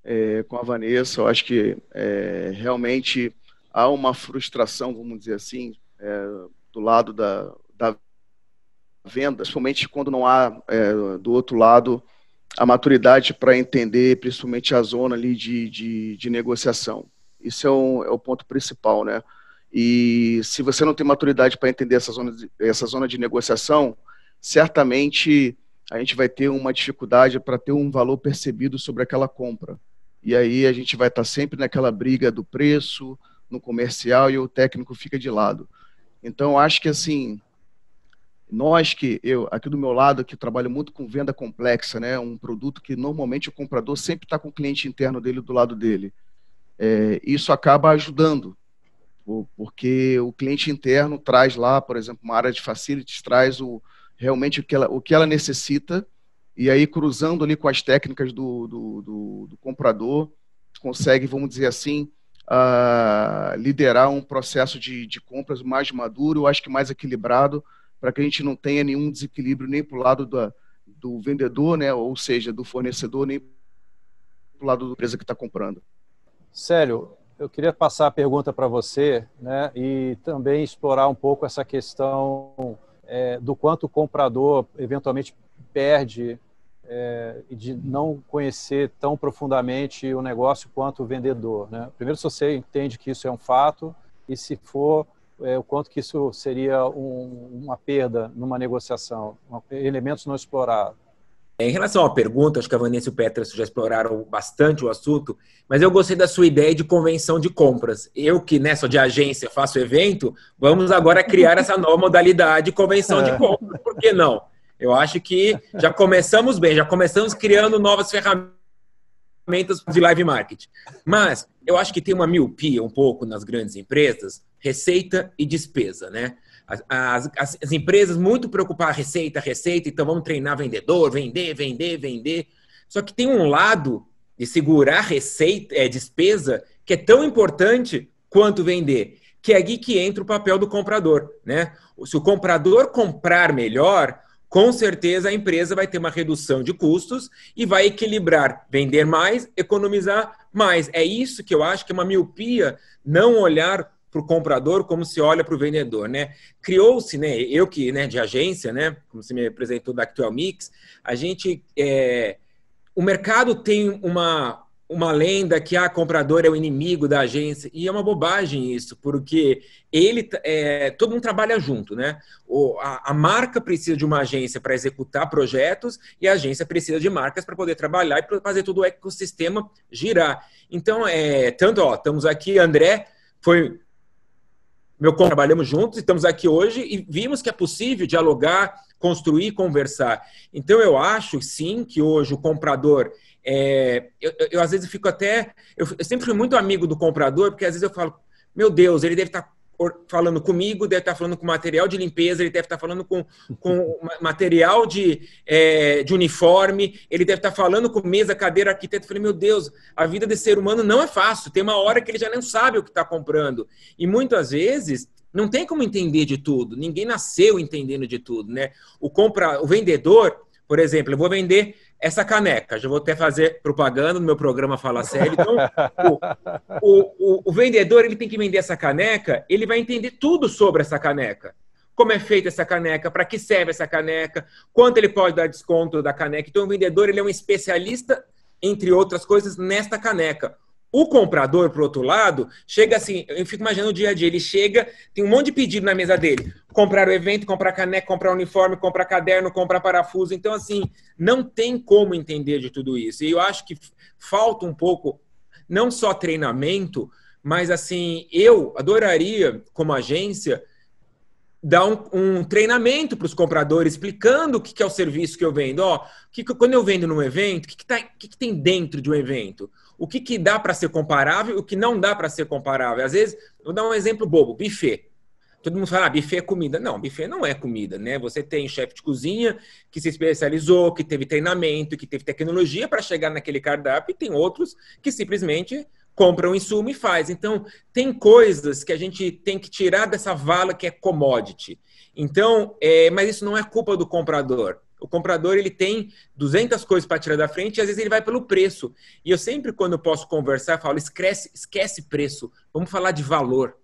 é, 0.04 0.44
com 0.44 0.58
a 0.58 0.64
Vanessa. 0.64 1.22
Eu 1.22 1.28
acho 1.28 1.46
que 1.46 1.78
é, 1.94 2.52
realmente 2.56 3.34
há 3.72 3.88
uma 3.90 4.14
frustração, 4.14 4.94
vamos 4.94 5.20
dizer 5.20 5.36
assim, 5.36 5.76
é, 6.00 6.26
do 6.72 6.80
lado 6.80 7.14
da, 7.14 7.54
da 7.78 7.96
venda, 9.06 9.38
principalmente 9.38 9.88
quando 9.88 10.12
não 10.12 10.26
há 10.26 10.62
é, 10.68 11.18
do 11.18 11.32
outro 11.32 11.58
lado 11.58 12.02
a 12.58 12.66
maturidade 12.66 13.34
para 13.34 13.58
entender, 13.58 14.20
principalmente 14.20 14.76
a 14.76 14.82
zona 14.82 15.16
ali 15.16 15.36
de, 15.36 15.70
de, 15.70 16.18
de 16.18 16.30
negociação. 16.30 17.06
Isso 17.42 17.68
é, 17.68 17.72
um, 17.72 18.04
é, 18.04 18.10
o 18.10 18.20
ponto 18.20 18.46
principal, 18.46 19.04
né? 19.04 19.24
E 19.72 20.40
se 20.44 20.62
você 20.62 20.86
não 20.86 20.94
tem 20.94 21.06
maturidade 21.06 21.58
para 21.58 21.70
entender 21.70 21.96
essa 21.96 22.12
zona, 22.12 22.32
de, 22.32 22.50
essa 22.60 22.86
zona 22.86 23.08
de 23.08 23.18
negociação, 23.18 23.98
certamente 24.40 25.58
a 25.92 25.98
gente 25.98 26.16
vai 26.16 26.30
ter 26.30 26.50
uma 26.50 26.72
dificuldade 26.72 27.40
para 27.40 27.58
ter 27.58 27.72
um 27.72 27.90
valor 27.90 28.18
percebido 28.18 28.78
sobre 28.78 29.02
aquela 29.02 29.28
compra. 29.28 29.80
E 30.24 30.36
aí 30.36 30.66
a 30.66 30.74
gente 30.74 30.96
vai 30.96 31.08
estar 31.08 31.24
sempre 31.24 31.60
naquela 31.60 31.92
briga 31.92 32.32
do 32.32 32.44
preço, 32.44 33.18
no 33.50 33.60
comercial, 33.60 34.32
e 34.32 34.38
o 34.38 34.48
técnico 34.48 34.96
fica 34.96 35.20
de 35.20 35.30
lado. 35.30 35.68
Então, 36.24 36.58
acho 36.58 36.82
que 36.82 36.90
assim, 36.90 37.42
nós 38.50 38.94
que, 38.94 39.20
eu, 39.22 39.48
aqui 39.52 39.70
do 39.70 39.78
meu 39.78 39.92
lado, 39.92 40.24
que 40.24 40.38
trabalho 40.38 40.70
muito 40.70 40.92
com 40.92 41.08
venda 41.08 41.34
complexa, 41.34 42.00
né, 42.00 42.18
um 42.18 42.38
produto 42.38 42.82
que 42.82 42.96
normalmente 42.96 43.50
o 43.50 43.52
comprador 43.52 43.98
sempre 43.98 44.26
está 44.26 44.40
com 44.40 44.48
o 44.48 44.54
cliente 44.54 44.88
interno 44.88 45.20
dele 45.20 45.42
do 45.42 45.52
lado 45.52 45.76
dele 45.76 46.14
é, 46.78 47.22
isso 47.24 47.52
acaba 47.52 47.92
ajudando, 47.92 48.58
porque 49.56 50.20
o 50.20 50.34
cliente 50.34 50.70
interno 50.70 51.18
traz 51.18 51.56
lá, 51.56 51.80
por 51.80 51.96
exemplo, 51.96 52.20
uma 52.24 52.36
área 52.36 52.52
de 52.52 52.62
facilities, 52.62 53.22
traz 53.22 53.62
o, 53.62 53.82
realmente 54.18 54.60
o 54.60 54.64
que, 54.64 54.76
ela, 54.76 54.88
o 54.90 55.00
que 55.00 55.14
ela 55.14 55.26
necessita, 55.26 56.06
e 56.56 56.70
aí 56.70 56.86
cruzando 56.86 57.44
ali 57.44 57.56
com 57.56 57.68
as 57.68 57.82
técnicas 57.82 58.32
do, 58.32 58.68
do, 58.68 59.02
do, 59.02 59.48
do 59.50 59.58
comprador, 59.58 60.32
consegue, 60.80 61.26
vamos 61.26 61.50
dizer 61.50 61.66
assim, 61.66 62.12
uh, 62.44 63.58
liderar 63.58 64.10
um 64.10 64.22
processo 64.22 64.80
de, 64.80 65.08
de 65.08 65.22
compras 65.22 65.62
mais 65.62 65.92
maduro, 65.92 66.42
eu 66.42 66.48
acho 66.48 66.62
que 66.62 66.70
mais 66.70 66.90
equilibrado, 66.90 67.64
para 68.00 68.12
que 68.12 68.22
a 68.22 68.24
gente 68.24 68.44
não 68.44 68.56
tenha 68.56 68.84
nenhum 68.84 69.10
desequilíbrio 69.10 69.70
nem 69.70 69.84
para 69.84 69.98
o 69.98 70.02
lado 70.02 70.26
da, 70.26 70.54
do 70.86 71.20
vendedor, 71.22 71.78
né, 71.78 71.94
ou 71.94 72.16
seja, 72.16 72.52
do 72.52 72.64
fornecedor, 72.64 73.26
nem 73.26 73.40
para 73.40 73.50
o 74.62 74.66
lado 74.66 74.88
da 74.88 74.92
empresa 74.92 75.18
que 75.18 75.24
está 75.24 75.34
comprando. 75.34 75.82
Célio, 76.52 77.14
eu 77.40 77.50
queria 77.50 77.74
passar 77.74 78.08
a 78.08 78.12
pergunta 78.12 78.54
para 78.54 78.68
você 78.68 79.26
né, 79.42 79.72
e 79.76 80.18
também 80.24 80.64
explorar 80.64 81.08
um 81.08 81.16
pouco 81.16 81.46
essa 81.46 81.66
questão 81.66 82.78
é, 83.06 83.40
do 83.40 83.56
quanto 83.56 83.86
o 83.86 83.90
comprador 83.90 84.66
eventualmente 84.78 85.34
perde 85.74 86.40
é, 86.88 87.42
de 87.50 87.74
não 87.74 88.22
conhecer 88.28 88.92
tão 89.00 89.18
profundamente 89.18 90.14
o 90.14 90.22
negócio 90.22 90.70
quanto 90.74 91.04
o 91.04 91.06
vendedor. 91.06 91.70
Né? 91.72 91.90
Primeiro, 91.98 92.18
se 92.18 92.24
você 92.24 92.56
entende 92.56 92.98
que 92.98 93.12
isso 93.12 93.28
é 93.28 93.32
um 93.32 93.38
fato 93.38 93.96
e 94.28 94.36
se 94.36 94.56
for, 94.56 95.06
é, 95.42 95.58
o 95.58 95.64
quanto 95.64 95.90
que 95.90 96.00
isso 96.00 96.32
seria 96.34 96.86
um, 96.86 97.62
uma 97.64 97.78
perda 97.78 98.32
numa 98.36 98.58
negociação, 98.58 99.38
elementos 99.72 100.26
não 100.26 100.36
explorados. 100.36 101.04
Em 101.60 101.70
relação 101.70 102.04
à 102.04 102.10
pergunta, 102.10 102.60
acho 102.60 102.68
que 102.68 102.74
a 102.74 102.80
Vanessa 102.80 103.10
e 103.10 103.12
o 103.12 103.16
Petras 103.16 103.52
já 103.52 103.64
exploraram 103.64 104.24
bastante 104.24 104.84
o 104.84 104.90
assunto, 104.90 105.38
mas 105.70 105.82
eu 105.84 105.92
gostei 105.92 106.16
da 106.16 106.28
sua 106.28 106.48
ideia 106.48 106.74
de 106.74 106.84
convenção 106.84 107.40
de 107.40 107.48
compras. 107.48 108.10
Eu 108.16 108.42
que 108.42 108.58
né, 108.58 108.76
sou 108.76 108.90
de 108.90 108.98
agência, 108.98 109.50
faço 109.50 109.78
evento, 109.78 110.34
vamos 110.58 110.92
agora 110.92 111.24
criar 111.24 111.58
essa 111.60 111.78
nova 111.78 111.96
modalidade 111.98 112.66
de 112.66 112.72
convenção 112.72 113.24
de 113.24 113.30
é. 113.30 113.38
compras. 113.38 113.80
Por 113.82 113.96
que 113.96 114.12
não? 114.12 114.42
Eu 114.80 114.94
acho 114.94 115.20
que 115.22 115.58
já 115.76 115.94
começamos 115.94 116.60
bem, 116.60 116.76
já 116.76 116.86
começamos 116.86 117.34
criando 117.34 117.80
novas 117.80 118.12
ferramentas 118.12 119.84
de 119.88 120.00
live 120.00 120.24
marketing. 120.24 120.68
Mas 121.06 121.48
eu 121.66 121.78
acho 121.78 121.94
que 121.94 122.02
tem 122.02 122.14
uma 122.14 122.28
miopia 122.28 122.84
um 122.84 122.90
pouco 122.90 123.26
nas 123.26 123.44
grandes 123.44 123.76
empresas, 123.76 124.44
receita 124.60 125.32
e 125.38 125.46
despesa, 125.46 126.10
né? 126.10 126.38
As, 126.66 127.30
as, 127.38 127.58
as 127.62 127.72
empresas 127.72 128.18
muito 128.18 128.48
preocupadas, 128.50 128.96
receita, 128.96 129.40
receita, 129.40 129.90
então 129.90 130.06
vamos 130.06 130.24
treinar 130.24 130.58
vendedor, 130.58 131.12
vender, 131.12 131.54
vender, 131.54 131.98
vender. 131.98 132.48
Só 132.88 133.02
que 133.02 133.14
tem 133.14 133.28
um 133.28 133.48
lado 133.48 134.06
de 134.38 134.46
segurar 134.46 135.02
receita, 135.02 135.76
é, 135.76 135.88
despesa, 135.88 136.64
que 136.86 136.94
é 136.94 136.98
tão 136.98 137.24
importante 137.24 138.10
quanto 138.30 138.64
vender, 138.64 139.20
que 139.42 139.54
é 139.54 139.58
aqui 139.58 139.78
que 139.78 140.00
entra 140.00 140.24
o 140.24 140.26
papel 140.26 140.58
do 140.58 140.68
comprador. 140.68 141.30
Né? 141.46 141.74
Se 142.06 142.16
o 142.16 142.22
comprador 142.22 142.88
comprar 142.88 143.54
melhor, 143.54 144.20
com 144.54 144.72
certeza 144.72 145.30
a 145.30 145.34
empresa 145.34 145.74
vai 145.74 145.88
ter 145.88 145.98
uma 145.98 146.12
redução 146.12 146.62
de 146.62 146.72
custos 146.76 147.28
e 147.58 147.66
vai 147.66 147.88
equilibrar, 147.88 148.68
vender 148.70 149.04
mais, 149.04 149.50
economizar 149.58 150.48
mais. 150.54 150.92
É 150.94 151.04
isso 151.04 151.44
que 151.44 151.56
eu 151.56 151.64
acho 151.64 151.84
que 151.84 151.92
é 151.92 151.96
uma 151.96 152.06
miopia, 152.06 152.78
não 153.04 153.40
olhar 153.40 153.92
para 154.12 154.22
o 154.22 154.28
comprador 154.28 154.84
como 154.84 155.04
se 155.04 155.20
olha 155.20 155.44
para 155.44 155.56
o 155.56 155.58
vendedor, 155.58 156.08
né? 156.08 156.36
Criou-se, 156.62 157.18
né? 157.18 157.36
Eu 157.42 157.66
que, 157.66 157.92
né, 157.92 158.06
de 158.06 158.20
agência, 158.20 158.72
né? 158.72 158.96
Como 159.10 159.24
você 159.24 159.34
me 159.34 159.48
apresentou 159.48 159.92
da 159.92 160.04
Actual 160.04 160.32
Mix, 160.32 160.72
a 161.04 161.16
gente, 161.16 161.64
é, 161.76 162.38
o 162.94 163.02
mercado 163.02 163.56
tem 163.56 164.00
uma 164.04 164.63
uma 164.94 165.12
lenda 165.12 165.60
que 165.60 165.76
a 165.76 165.86
ah, 165.86 165.90
comprador 165.90 166.46
é 166.46 166.50
o 166.50 166.56
inimigo 166.56 167.08
da 167.08 167.22
agência 167.22 167.70
e 167.74 167.88
é 167.88 167.92
uma 167.92 168.04
bobagem 168.04 168.74
isso, 168.74 168.96
porque 168.96 169.62
ele 169.92 170.30
é, 170.44 170.92
todo 170.92 171.12
mundo 171.12 171.22
trabalha 171.22 171.60
junto, 171.60 171.96
né? 171.96 172.20
O, 172.48 172.78
a, 172.80 173.12
a 173.12 173.14
marca 173.14 173.60
precisa 173.60 173.98
de 173.98 174.06
uma 174.06 174.20
agência 174.20 174.62
para 174.62 174.74
executar 174.74 175.30
projetos 175.30 176.00
e 176.22 176.28
a 176.28 176.34
agência 176.34 176.66
precisa 176.66 177.00
de 177.00 177.10
marcas 177.10 177.44
para 177.44 177.56
poder 177.56 177.76
trabalhar 177.76 178.20
e 178.20 178.40
fazer 178.42 178.64
todo 178.64 178.80
o 178.80 178.86
ecossistema 178.86 179.70
girar. 179.92 180.48
Então, 180.70 181.08
é, 181.08 181.52
tanto, 181.52 181.82
ó, 181.82 181.96
estamos 181.96 182.26
aqui, 182.26 182.60
André 182.60 183.08
foi 183.42 183.80
meu 185.00 185.14
trabalhamos 185.14 185.68
juntos, 185.68 186.00
estamos 186.00 186.24
aqui 186.24 186.48
hoje 186.48 186.80
e 186.80 187.06
vimos 187.10 187.42
que 187.42 187.50
é 187.50 187.52
possível 187.52 188.08
dialogar, 188.08 188.74
construir, 188.98 189.52
conversar. 189.52 190.22
Então 190.54 190.80
eu 190.80 190.98
acho 190.98 191.42
sim 191.42 191.84
que 191.84 192.02
hoje 192.02 192.34
o 192.34 192.38
comprador 192.38 193.12
é, 193.46 194.10
eu, 194.22 194.34
eu, 194.52 194.62
às 194.62 194.72
vezes 194.72 194.90
fico 194.90 195.08
até 195.08 195.54
eu, 195.76 195.86
eu, 195.98 196.06
sempre 196.06 196.26
fui 196.26 196.34
muito 196.34 196.56
amigo 196.56 196.88
do 196.88 196.98
comprador 196.98 197.52
porque 197.52 197.66
às 197.66 197.74
vezes 197.74 197.84
eu 197.84 197.94
falo 197.94 198.16
meu 198.56 198.70
Deus 198.70 199.04
ele 199.04 199.16
deve 199.16 199.30
estar 199.30 199.54
falando 200.08 200.42
comigo, 200.42 200.88
deve 200.88 201.02
estar 201.02 201.16
falando 201.16 201.36
com 201.36 201.46
material 201.46 201.88
de 201.88 201.98
limpeza, 201.98 202.42
ele 202.42 202.50
deve 202.50 202.66
estar 202.66 202.78
falando 202.78 203.04
com, 203.04 203.26
com 203.60 204.00
material 204.22 204.86
de, 204.86 205.22
é, 205.46 206.04
de 206.04 206.14
uniforme, 206.14 207.00
ele 207.10 207.26
deve 207.26 207.40
estar 207.40 207.52
falando 207.52 207.90
com 207.90 208.08
mesa, 208.08 208.36
cadeira, 208.36 208.72
arquiteto. 208.72 209.06
Eu 209.06 209.08
falei, 209.08 209.24
meu 209.24 209.34
Deus, 209.34 209.72
a 209.96 210.06
vida 210.06 210.28
desse 210.28 210.44
ser 210.44 210.58
humano 210.58 210.84
não 210.84 211.02
é 211.02 211.08
fácil. 211.08 211.52
Tem 211.52 211.64
uma 211.64 211.78
hora 211.78 212.02
que 212.02 212.12
ele 212.12 212.20
já 212.20 212.30
não 212.30 212.42
sabe 212.42 212.78
o 212.78 212.84
que 212.84 212.90
está 212.90 213.04
comprando. 213.04 213.68
E 213.98 214.06
muitas 214.06 214.52
vezes 214.52 215.08
não 215.34 215.48
tem 215.48 215.66
como 215.66 215.84
entender 215.84 216.26
de 216.26 216.38
tudo. 216.38 216.78
Ninguém 216.78 217.06
nasceu 217.06 217.60
entendendo 217.60 218.06
de 218.06 218.20
tudo, 218.20 218.54
né? 218.54 218.72
O 219.00 219.10
compra, 219.10 219.62
o 219.62 219.66
vendedor, 219.66 220.38
por 220.68 220.80
exemplo, 220.80 221.14
eu 221.14 221.18
vou 221.18 221.30
vender 221.30 221.76
essa 222.04 222.26
caneca. 222.26 222.78
Já 222.78 222.90
vou 222.90 222.98
até 222.98 223.16
fazer 223.16 223.62
propaganda 223.62 224.20
no 224.20 224.26
meu 224.26 224.36
programa 224.36 224.78
Fala 224.78 225.06
Sério. 225.06 225.32
Então, 225.40 225.56
o, 226.84 227.00
o, 227.18 227.42
o, 227.46 227.54
vendedor 227.54 228.04
ele 228.04 228.18
tem 228.18 228.28
que 228.28 228.38
vender 228.38 228.58
essa 228.58 228.76
caneca, 228.76 229.46
ele 229.50 229.66
vai 229.66 229.80
entender 229.80 230.12
tudo 230.12 230.50
sobre 230.50 230.82
essa 230.82 231.00
caneca. 231.00 231.56
Como 231.96 232.12
é 232.12 232.20
feita 232.20 232.50
essa 232.50 232.66
caneca, 232.66 233.10
para 233.10 233.24
que 233.24 233.40
serve 233.40 233.72
essa 233.72 233.88
caneca, 233.88 234.46
quanto 234.74 234.98
ele 234.98 235.08
pode 235.08 235.38
dar 235.38 235.48
desconto 235.48 236.04
da 236.04 236.12
caneca. 236.12 236.50
Então, 236.50 236.66
o 236.66 236.68
vendedor 236.68 237.08
ele 237.08 237.22
é 237.22 237.24
um 237.24 237.30
especialista, 237.30 238.22
entre 238.62 238.92
outras 238.92 239.26
coisas, 239.26 239.56
nesta 239.56 239.98
caneca. 239.98 240.58
O 240.94 241.08
comprador, 241.08 241.72
por 241.72 241.82
outro 241.82 242.04
lado, 242.04 242.48
chega 242.68 242.98
assim, 242.98 243.26
eu 243.28 243.44
fico 243.48 243.64
imaginando 243.64 243.90
o 243.90 243.94
dia 243.94 244.12
a 244.12 244.14
dia, 244.14 244.28
ele 244.28 244.40
chega, 244.40 244.88
tem 245.12 245.24
um 245.24 245.28
monte 245.28 245.48
de 245.48 245.52
pedido 245.52 245.88
na 245.88 245.96
mesa 245.96 246.16
dele. 246.16 246.54
Comprar 246.72 247.08
o 247.08 247.12
evento, 247.12 247.48
comprar 247.48 247.72
caneca, 247.72 248.06
comprar 248.06 248.32
uniforme, 248.32 248.78
comprar 248.78 249.06
caderno, 249.06 249.52
comprar 249.52 249.80
parafuso. 249.80 250.36
Então, 250.36 250.54
assim, 250.54 250.84
não 251.18 251.44
tem 251.44 251.80
como 251.80 252.14
entender 252.14 252.60
de 252.60 252.70
tudo 252.70 252.96
isso. 252.96 253.24
E 253.24 253.32
eu 253.32 253.40
acho 253.40 253.66
que 253.66 253.76
falta 254.20 254.68
um 254.68 254.74
pouco, 254.74 255.20
não 255.68 255.90
só 255.90 256.14
treinamento, 256.14 257.10
mas 257.42 257.72
assim, 257.72 258.28
eu 258.32 258.76
adoraria, 258.78 259.64
como 259.74 259.94
agência, 259.94 260.64
dar 261.64 261.88
um, 261.88 262.04
um 262.14 262.44
treinamento 262.44 263.18
para 263.18 263.26
os 263.26 263.34
compradores, 263.34 263.94
explicando 263.94 264.60
o 264.60 264.62
que, 264.62 264.76
que, 264.76 264.84
é 264.84 264.86
o 264.86 264.92
serviço 264.92 265.40
que 265.40 265.46
eu 265.46 265.52
vendo. 265.52 265.80
Ó, 265.80 266.06
que, 266.32 266.44
quando 266.44 266.76
eu 266.76 266.84
vendo 266.84 267.08
num 267.08 267.20
evento, 267.20 267.66
o 267.66 267.68
que, 267.70 267.78
que, 267.78 267.86
tá, 267.86 268.00
que, 268.00 268.28
que 268.28 268.38
tem 268.38 268.54
dentro 268.54 269.02
de 269.02 269.10
um 269.10 269.16
evento? 269.16 269.72
O 269.98 270.08
que, 270.08 270.20
que 270.20 270.38
dá 270.38 270.60
para 270.60 270.74
ser 270.74 270.90
comparável 270.90 271.56
e 271.56 271.60
o 271.60 271.64
que 271.64 271.76
não 271.76 272.00
dá 272.00 272.16
para 272.16 272.30
ser 272.30 272.46
comparável. 272.46 273.06
Às 273.06 273.14
vezes, 273.14 273.38
vou 273.64 273.74
dar 273.74 273.88
um 273.88 273.94
exemplo 273.94 274.28
bobo: 274.28 274.54
buffet. 274.54 275.10
Todo 275.62 275.76
mundo 275.76 275.88
fala, 275.88 276.08
ah, 276.08 276.10
buffet 276.10 276.38
é 276.38 276.42
comida. 276.42 276.78
Não, 276.78 277.00
buffet 277.00 277.26
não 277.26 277.46
é 277.46 277.54
comida, 277.54 277.98
né? 277.98 278.20
Você 278.20 278.44
tem 278.44 278.68
chefe 278.68 278.96
de 278.96 279.02
cozinha 279.02 279.58
que 279.90 280.02
se 280.02 280.10
especializou, 280.10 280.94
que 280.94 281.06
teve 281.06 281.26
treinamento, 281.26 281.96
que 281.96 282.06
teve 282.06 282.26
tecnologia 282.26 282.86
para 282.86 283.02
chegar 283.02 283.30
naquele 283.30 283.62
cardápio, 283.62 284.12
e 284.12 284.18
tem 284.18 284.34
outros 284.34 284.76
que 285.02 285.10
simplesmente 285.10 285.88
compram 286.14 286.52
um 286.52 286.56
insumo 286.56 286.90
e 286.90 286.94
faz. 286.94 287.30
Então, 287.30 287.66
tem 287.94 288.14
coisas 288.14 288.84
que 288.84 288.92
a 288.92 288.98
gente 288.98 289.32
tem 289.32 289.58
que 289.58 289.70
tirar 289.70 290.06
dessa 290.06 290.34
vala 290.34 290.74
que 290.74 290.86
é 290.86 290.92
commodity. 290.92 291.80
Então, 292.16 292.76
é, 292.82 293.10
mas 293.10 293.30
isso 293.30 293.46
não 293.46 293.58
é 293.58 293.64
culpa 293.64 293.98
do 293.98 294.06
comprador. 294.06 294.83
O 295.04 295.08
comprador 295.08 295.58
ele 295.58 295.70
tem 295.70 296.14
200 296.38 296.86
coisas 296.86 297.06
para 297.06 297.20
tirar 297.20 297.36
da 297.36 297.50
frente 297.50 297.78
e 297.78 297.82
às 297.82 297.88
vezes 297.88 298.00
ele 298.00 298.10
vai 298.10 298.22
pelo 298.22 298.44
preço. 298.44 298.96
E 299.26 299.32
eu 299.32 299.38
sempre, 299.38 299.74
quando 299.74 299.92
eu 299.92 300.00
posso 300.00 300.30
conversar, 300.30 300.80
falo: 300.80 300.98
esquece, 300.98 301.52
esquece 301.54 302.04
preço, 302.04 302.50
vamos 302.74 302.90
falar 302.90 303.12
de 303.12 303.22
valor. 303.22 303.76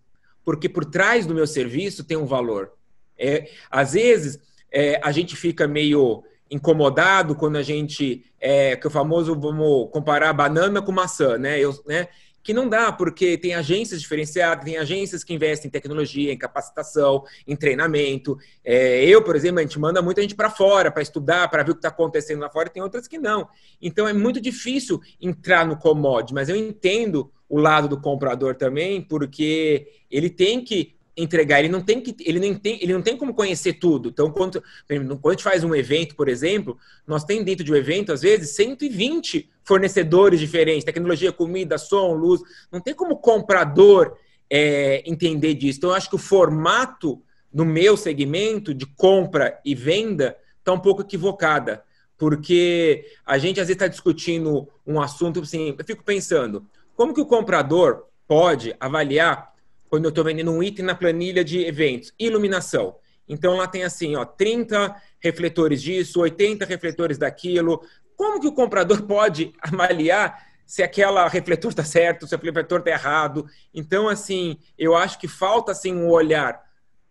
Porque 0.46 0.70
por 0.70 0.86
trás 0.86 1.26
do 1.26 1.36
meu 1.36 1.46
serviço 1.46 2.06
tem 2.06 2.16
um 2.16 2.26
valor. 2.26 2.72
É, 3.18 3.50
às 3.70 3.92
vezes 3.92 4.40
é, 4.72 4.98
a 5.04 5.12
gente 5.12 5.36
fica 5.36 5.68
meio 5.68 6.24
incomodado 6.50 7.36
quando 7.36 7.58
a 7.58 7.64
gente, 7.64 8.24
é, 8.40 8.78
que 8.78 8.88
é 8.88 8.90
o 8.90 8.92
famoso, 8.92 9.38
vamos 9.38 9.92
comparar 9.92 10.32
banana 10.32 10.82
com 10.82 10.94
maçã, 10.94 11.38
né? 11.38 11.60
Eu, 11.60 11.78
né? 11.86 12.08
Que 12.50 12.54
não 12.54 12.68
dá, 12.68 12.92
porque 12.92 13.38
tem 13.38 13.54
agências 13.54 14.02
diferenciadas, 14.02 14.66
tem 14.66 14.76
agências 14.76 15.24
que 15.24 15.36
investem 15.36 15.68
em 15.68 15.72
tecnologia, 15.72 16.34
em 16.34 16.38
capacitação, 16.38 17.24
em 17.46 17.56
treinamento. 17.56 18.40
É, 18.66 19.06
eu, 19.06 19.24
por 19.24 19.36
exemplo, 19.36 19.60
a 19.60 19.62
gente 19.62 19.78
manda 19.78 20.02
muita 20.02 20.24
gente 20.24 20.34
para 20.34 20.50
fora 20.50 20.90
para 20.90 21.04
estudar, 21.04 21.48
para 21.48 21.62
ver 21.62 21.70
o 21.70 21.74
que 21.76 21.78
está 21.78 21.90
acontecendo 21.90 22.40
lá 22.40 22.50
fora, 22.50 22.68
e 22.68 22.72
tem 22.72 22.82
outras 22.82 23.08
que 23.08 23.20
não. 23.20 23.48
Então 23.80 24.08
é 24.08 24.14
muito 24.14 24.42
difícil 24.42 25.00
entrar 25.22 25.64
no 25.64 25.78
commodity, 25.78 26.34
mas 26.34 26.50
eu 26.50 26.56
entendo 26.56 27.32
o 27.48 27.60
lado 27.60 27.88
do 27.88 28.02
comprador 28.02 28.56
também, 28.56 29.00
porque 29.00 29.88
ele 30.10 30.32
tem 30.32 30.64
que 30.64 30.96
entregar, 31.22 31.60
ele 31.60 31.70
não 31.70 31.82
tem 31.82 32.02
que, 32.02 32.16
ele 32.26 32.40
não 32.40 32.58
tem, 32.58 32.82
ele 32.82 32.94
não 32.94 33.02
tem 33.02 33.18
como 33.18 33.34
conhecer 33.34 33.74
tudo. 33.74 34.10
Então, 34.10 34.32
quando, 34.32 34.64
quando 34.88 35.28
a 35.28 35.32
gente 35.32 35.44
faz 35.44 35.64
um 35.64 35.76
evento, 35.76 36.16
por 36.16 36.30
exemplo, 36.30 36.78
nós 37.06 37.24
tem 37.24 37.44
dentro 37.44 37.64
de 37.64 37.72
um 37.72 37.76
evento, 37.76 38.12
às 38.12 38.22
vezes, 38.22 38.56
120 38.56 39.50
fornecedores 39.64 40.40
diferentes, 40.40 40.84
tecnologia, 40.84 41.32
comida, 41.32 41.78
som, 41.78 42.14
luz. 42.14 42.42
Não 42.72 42.80
tem 42.80 42.94
como 42.94 43.18
comprador 43.18 44.18
é, 44.50 45.04
entender 45.06 45.54
disso. 45.54 45.80
Então, 45.80 45.90
eu 45.92 45.96
acho 45.96 46.10
que 46.10 46.16
o 46.16 46.20
formato 46.20 47.22
no 47.54 47.66
meu 47.66 47.98
segmento 47.98 48.74
de 48.74 48.86
compra 48.86 49.60
e 49.66 49.74
venda 49.74 50.38
está 50.60 50.72
um 50.72 50.80
pouco 50.80 51.02
equivocada. 51.02 51.84
Porque 52.18 53.06
a 53.26 53.38
gente 53.38 53.60
às 53.60 53.68
vezes 53.68 53.82
está 53.82 53.88
discutindo 53.88 54.68
um 54.86 55.00
assunto 55.00 55.40
assim, 55.40 55.76
eu 55.78 55.86
fico 55.86 56.04
pensando, 56.04 56.66
como 56.96 57.14
que 57.14 57.22
o 57.22 57.26
comprador 57.26 58.06
pode 58.28 58.76
avaliar 58.80 59.54
quando 59.90 60.06
eu 60.06 60.10
estou 60.10 60.24
vendendo 60.24 60.52
um 60.52 60.62
item 60.62 60.86
na 60.86 60.96
planilha 60.96 61.44
de 61.44 61.66
eventos, 61.66 62.14
iluminação. 62.20 62.96
Então 63.28 63.56
lá 63.56 63.68
tem 63.68 63.84
assim, 63.84 64.16
ó, 64.16 64.26
30 64.26 64.96
refletores 65.20 65.82
disso, 65.82 66.22
80 66.22 66.66
refletores 66.66 67.18
daquilo. 67.18 67.82
Como 68.16 68.40
que 68.40 68.48
o 68.48 68.54
comprador 68.54 69.04
pode 69.08 69.54
avaliar 69.62 70.48
se 70.66 70.84
aquela 70.84 71.28
refletor 71.28 71.72
está 71.72 71.84
certo, 71.84 72.28
se 72.28 72.36
o 72.36 72.40
refletor 72.40 72.80
está 72.80 72.92
errado? 72.92 73.48
Então, 73.74 74.08
assim, 74.08 74.58
eu 74.78 74.96
acho 74.96 75.20
que 75.20 75.28
falta 75.28 75.72
assim 75.72 75.94
um 75.94 76.10
olhar 76.10 76.62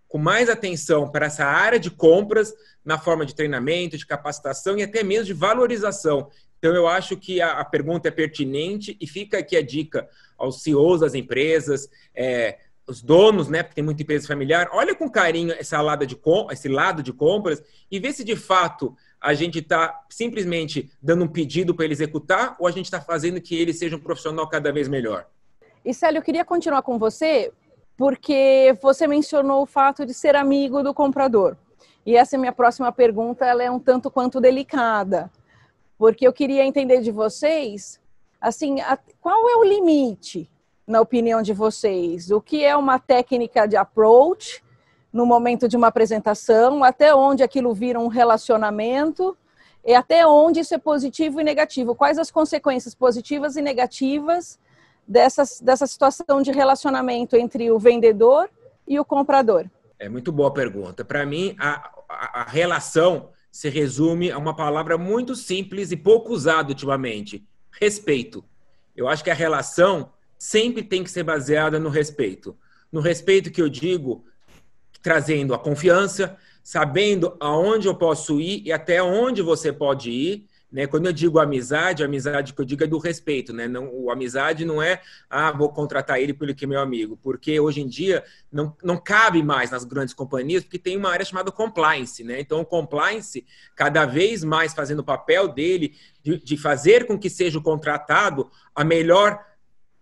com 0.06 0.18
mais 0.18 0.48
atenção 0.48 1.10
para 1.10 1.26
essa 1.26 1.44
área 1.44 1.78
de 1.78 1.90
compras 1.90 2.54
na 2.84 2.98
forma 2.98 3.26
de 3.26 3.34
treinamento, 3.34 3.98
de 3.98 4.06
capacitação 4.06 4.78
e 4.78 4.82
até 4.82 5.02
mesmo 5.02 5.26
de 5.26 5.34
valorização. 5.34 6.30
Então, 6.58 6.74
eu 6.74 6.88
acho 6.88 7.16
que 7.16 7.40
a, 7.40 7.60
a 7.60 7.64
pergunta 7.64 8.08
é 8.08 8.10
pertinente 8.10 8.96
e 9.00 9.06
fica 9.06 9.38
aqui 9.38 9.56
a 9.56 9.62
dica 9.62 10.08
aos 10.36 10.62
CEOs 10.62 11.00
das 11.00 11.14
empresas, 11.14 11.88
é, 12.14 12.58
os 12.88 13.02
donos, 13.02 13.48
né, 13.48 13.62
porque 13.62 13.74
tem 13.74 13.84
muita 13.84 14.02
empresa 14.02 14.26
familiar, 14.26 14.68
olha 14.72 14.94
com 14.94 15.08
carinho 15.10 15.52
essa 15.52 15.80
lado 15.80 16.06
de 16.06 16.18
esse 16.50 16.68
lado 16.68 17.02
de 17.02 17.12
compras 17.12 17.62
e 17.90 18.00
vê 18.00 18.12
se 18.12 18.24
de 18.24 18.34
fato 18.34 18.96
a 19.20 19.34
gente 19.34 19.58
está 19.58 20.00
simplesmente 20.08 20.90
dando 21.02 21.24
um 21.24 21.28
pedido 21.28 21.74
para 21.74 21.84
ele 21.84 21.94
executar 21.94 22.56
ou 22.58 22.66
a 22.66 22.70
gente 22.70 22.86
está 22.86 23.00
fazendo 23.00 23.40
que 23.40 23.54
ele 23.54 23.72
seja 23.72 23.96
um 23.96 24.00
profissional 24.00 24.48
cada 24.48 24.72
vez 24.72 24.88
melhor. 24.88 25.26
E 25.84 25.92
Célio, 25.92 26.18
eu 26.18 26.22
queria 26.22 26.44
continuar 26.44 26.82
com 26.82 26.98
você 26.98 27.52
porque 27.96 28.76
você 28.80 29.06
mencionou 29.06 29.62
o 29.62 29.66
fato 29.66 30.06
de 30.06 30.14
ser 30.14 30.36
amigo 30.36 30.82
do 30.82 30.94
comprador. 30.94 31.56
E 32.06 32.16
essa 32.16 32.36
é 32.36 32.38
minha 32.38 32.52
próxima 32.52 32.90
pergunta, 32.92 33.44
ela 33.44 33.62
é 33.62 33.70
um 33.70 33.80
tanto 33.80 34.10
quanto 34.10 34.40
delicada, 34.40 35.30
porque 35.98 36.26
eu 36.26 36.32
queria 36.32 36.64
entender 36.64 37.00
de 37.00 37.10
vocês, 37.10 38.00
assim, 38.40 38.80
a, 38.80 38.96
qual 39.20 39.48
é 39.50 39.56
o 39.56 39.64
limite 39.64 40.48
na 40.88 41.02
opinião 41.02 41.42
de 41.42 41.52
vocês? 41.52 42.30
O 42.30 42.40
que 42.40 42.64
é 42.64 42.74
uma 42.74 42.98
técnica 42.98 43.68
de 43.68 43.76
approach 43.76 44.64
no 45.12 45.26
momento 45.26 45.68
de 45.68 45.76
uma 45.76 45.88
apresentação? 45.88 46.82
Até 46.82 47.14
onde 47.14 47.42
aquilo 47.42 47.74
vira 47.74 48.00
um 48.00 48.08
relacionamento? 48.08 49.36
E 49.84 49.94
até 49.94 50.26
onde 50.26 50.60
isso 50.60 50.74
é 50.74 50.78
positivo 50.78 51.40
e 51.40 51.44
negativo? 51.44 51.94
Quais 51.94 52.18
as 52.18 52.30
consequências 52.30 52.94
positivas 52.94 53.56
e 53.56 53.62
negativas 53.62 54.58
dessa, 55.06 55.42
dessa 55.62 55.86
situação 55.86 56.40
de 56.40 56.50
relacionamento 56.50 57.36
entre 57.36 57.70
o 57.70 57.78
vendedor 57.78 58.50
e 58.86 58.98
o 58.98 59.04
comprador? 59.04 59.66
É 59.98 60.08
muito 60.08 60.32
boa 60.32 60.52
pergunta. 60.52 61.04
Para 61.04 61.26
mim, 61.26 61.54
a, 61.58 61.90
a, 62.08 62.40
a 62.42 62.44
relação 62.44 63.28
se 63.52 63.68
resume 63.68 64.30
a 64.30 64.38
uma 64.38 64.54
palavra 64.56 64.96
muito 64.96 65.34
simples 65.34 65.90
e 65.92 65.96
pouco 65.96 66.32
usada 66.32 66.70
ultimamente: 66.70 67.46
respeito. 67.70 68.44
Eu 68.96 69.06
acho 69.06 69.22
que 69.22 69.30
a 69.30 69.34
relação 69.34 70.10
sempre 70.38 70.82
tem 70.82 71.02
que 71.02 71.10
ser 71.10 71.24
baseada 71.24 71.78
no 71.78 71.88
respeito. 71.88 72.56
No 72.90 73.00
respeito 73.00 73.50
que 73.50 73.60
eu 73.60 73.68
digo, 73.68 74.24
trazendo 75.02 75.52
a 75.52 75.58
confiança, 75.58 76.36
sabendo 76.62 77.36
aonde 77.40 77.88
eu 77.88 77.94
posso 77.94 78.40
ir 78.40 78.62
e 78.64 78.72
até 78.72 79.02
onde 79.02 79.42
você 79.42 79.72
pode 79.72 80.10
ir. 80.10 80.46
Né? 80.70 80.86
Quando 80.86 81.06
eu 81.06 81.12
digo 81.14 81.38
amizade, 81.38 82.02
a 82.02 82.06
amizade 82.06 82.52
que 82.52 82.60
eu 82.60 82.64
digo 82.64 82.84
é 82.84 82.86
do 82.86 82.98
respeito. 82.98 83.54
Né? 83.54 83.66
Não, 83.66 83.88
o 83.90 84.10
amizade 84.10 84.66
não 84.66 84.82
é, 84.82 85.00
ah, 85.30 85.50
vou 85.50 85.70
contratar 85.70 86.20
ele 86.20 86.34
porque 86.34 86.66
é 86.66 86.68
meu 86.68 86.80
amigo. 86.80 87.18
Porque 87.22 87.58
hoje 87.58 87.80
em 87.80 87.88
dia 87.88 88.22
não, 88.52 88.76
não 88.82 88.98
cabe 88.98 89.42
mais 89.42 89.70
nas 89.70 89.82
grandes 89.84 90.12
companhias, 90.12 90.62
porque 90.62 90.78
tem 90.78 90.96
uma 90.96 91.10
área 91.10 91.24
chamada 91.24 91.50
compliance. 91.50 92.22
Né? 92.22 92.38
Então, 92.40 92.60
o 92.60 92.66
compliance, 92.66 93.46
cada 93.74 94.04
vez 94.04 94.44
mais 94.44 94.74
fazendo 94.74 94.98
o 94.98 95.04
papel 95.04 95.48
dele 95.48 95.96
de, 96.22 96.36
de 96.36 96.56
fazer 96.58 97.06
com 97.06 97.18
que 97.18 97.30
seja 97.30 97.58
o 97.58 97.62
contratado 97.62 98.50
a 98.74 98.84
melhor 98.84 99.42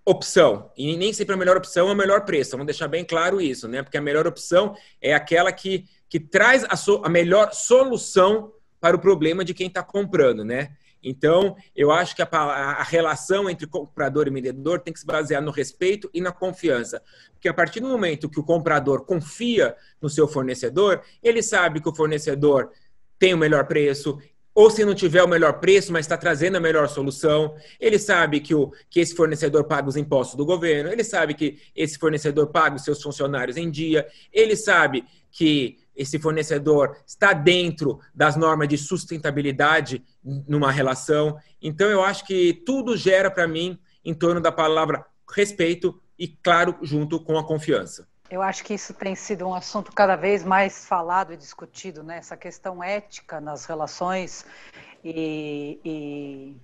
opção. 0.06 0.70
E 0.76 0.96
nem 0.96 1.12
sempre 1.12 1.34
a 1.34 1.36
melhor 1.36 1.56
opção 1.56 1.88
é 1.88 1.92
o 1.92 1.96
melhor 1.96 2.25
preço. 2.25 2.52
Vamos 2.52 2.66
deixar 2.66 2.86
bem 2.86 3.04
claro 3.04 3.40
isso, 3.40 3.66
né? 3.66 3.82
Porque 3.82 3.98
a 3.98 4.00
melhor 4.00 4.26
opção 4.26 4.76
é 5.02 5.12
aquela 5.12 5.52
que, 5.52 5.84
que 6.08 6.20
traz 6.20 6.64
a, 6.68 6.76
so, 6.76 7.02
a 7.04 7.08
melhor 7.08 7.52
solução 7.52 8.52
para 8.80 8.94
o 8.94 9.00
problema 9.00 9.44
de 9.44 9.52
quem 9.52 9.66
está 9.66 9.82
comprando, 9.82 10.44
né? 10.44 10.76
Então, 11.02 11.56
eu 11.75 11.90
acho 11.90 12.14
que 12.16 12.22
a, 12.22 12.28
a, 12.30 12.82
relação 12.82 13.50
entre 13.50 13.66
comprador 13.66 14.26
e 14.26 14.30
vendedor 14.30 14.80
tem 14.80 14.92
que 14.92 15.00
se 15.00 15.06
basear 15.06 15.42
no 15.42 15.50
respeito 15.50 16.08
e 16.14 16.20
na 16.20 16.32
confiança. 16.32 17.02
Porque 17.32 17.48
a 17.48 17.54
partir 17.54 17.80
do 17.80 17.88
momento 17.88 18.28
que 18.28 18.40
o 18.40 18.44
comprador 18.44 19.04
confia 19.04 19.76
no 20.00 20.08
seu 20.08 20.26
fornecedor, 20.26 21.02
ele 21.22 21.42
sabe 21.42 21.80
que 21.80 21.88
o 21.88 21.94
fornecedor 21.94 22.70
tem 23.18 23.34
o 23.34 23.38
melhor 23.38 23.66
preço, 23.66 24.18
ou 24.56 24.70
se 24.70 24.86
não 24.86 24.94
tiver 24.94 25.22
o 25.22 25.28
melhor 25.28 25.60
preço, 25.60 25.92
mas 25.92 26.06
está 26.06 26.16
trazendo 26.16 26.56
a 26.56 26.60
melhor 26.60 26.88
solução. 26.88 27.54
Ele 27.78 27.98
sabe 27.98 28.40
que, 28.40 28.54
o, 28.54 28.72
que 28.88 29.00
esse 29.00 29.14
fornecedor 29.14 29.64
paga 29.64 29.86
os 29.86 29.98
impostos 29.98 30.34
do 30.34 30.46
governo, 30.46 30.90
ele 30.90 31.04
sabe 31.04 31.34
que 31.34 31.58
esse 31.76 31.98
fornecedor 31.98 32.46
paga 32.46 32.76
os 32.76 32.82
seus 32.82 33.02
funcionários 33.02 33.58
em 33.58 33.70
dia, 33.70 34.08
ele 34.32 34.56
sabe 34.56 35.04
que 35.30 35.76
esse 35.94 36.18
fornecedor 36.18 36.96
está 37.06 37.34
dentro 37.34 38.00
das 38.14 38.34
normas 38.34 38.66
de 38.68 38.78
sustentabilidade 38.78 40.02
numa 40.25 40.72
relação. 40.72 41.36
Então, 41.60 41.90
eu 41.90 42.02
acho 42.02 42.26
que 42.26 42.54
tudo 42.64 42.96
gera 42.96 43.30
para 43.30 43.46
mim 43.46 43.78
em 44.02 44.14
torno 44.14 44.40
da 44.40 44.50
palavra 44.50 45.04
respeito 45.30 46.00
e, 46.18 46.28
claro, 46.28 46.78
junto 46.80 47.20
com 47.20 47.36
a 47.36 47.46
confiança. 47.46 48.08
Eu 48.30 48.42
acho 48.42 48.64
que 48.64 48.75
isso 48.75 48.92
tem 48.92 49.14
sido 49.14 49.47
um 49.47 49.54
assunto 49.54 49.92
cada 49.92 50.16
vez 50.16 50.45
mais 50.45 50.85
falado 50.85 51.33
e 51.33 51.37
discutido, 51.37 52.02
né? 52.02 52.18
Essa 52.18 52.37
questão 52.37 52.83
ética 52.83 53.40
nas 53.40 53.66
relações 53.66 54.45
e, 55.04 55.80
e 55.85 56.56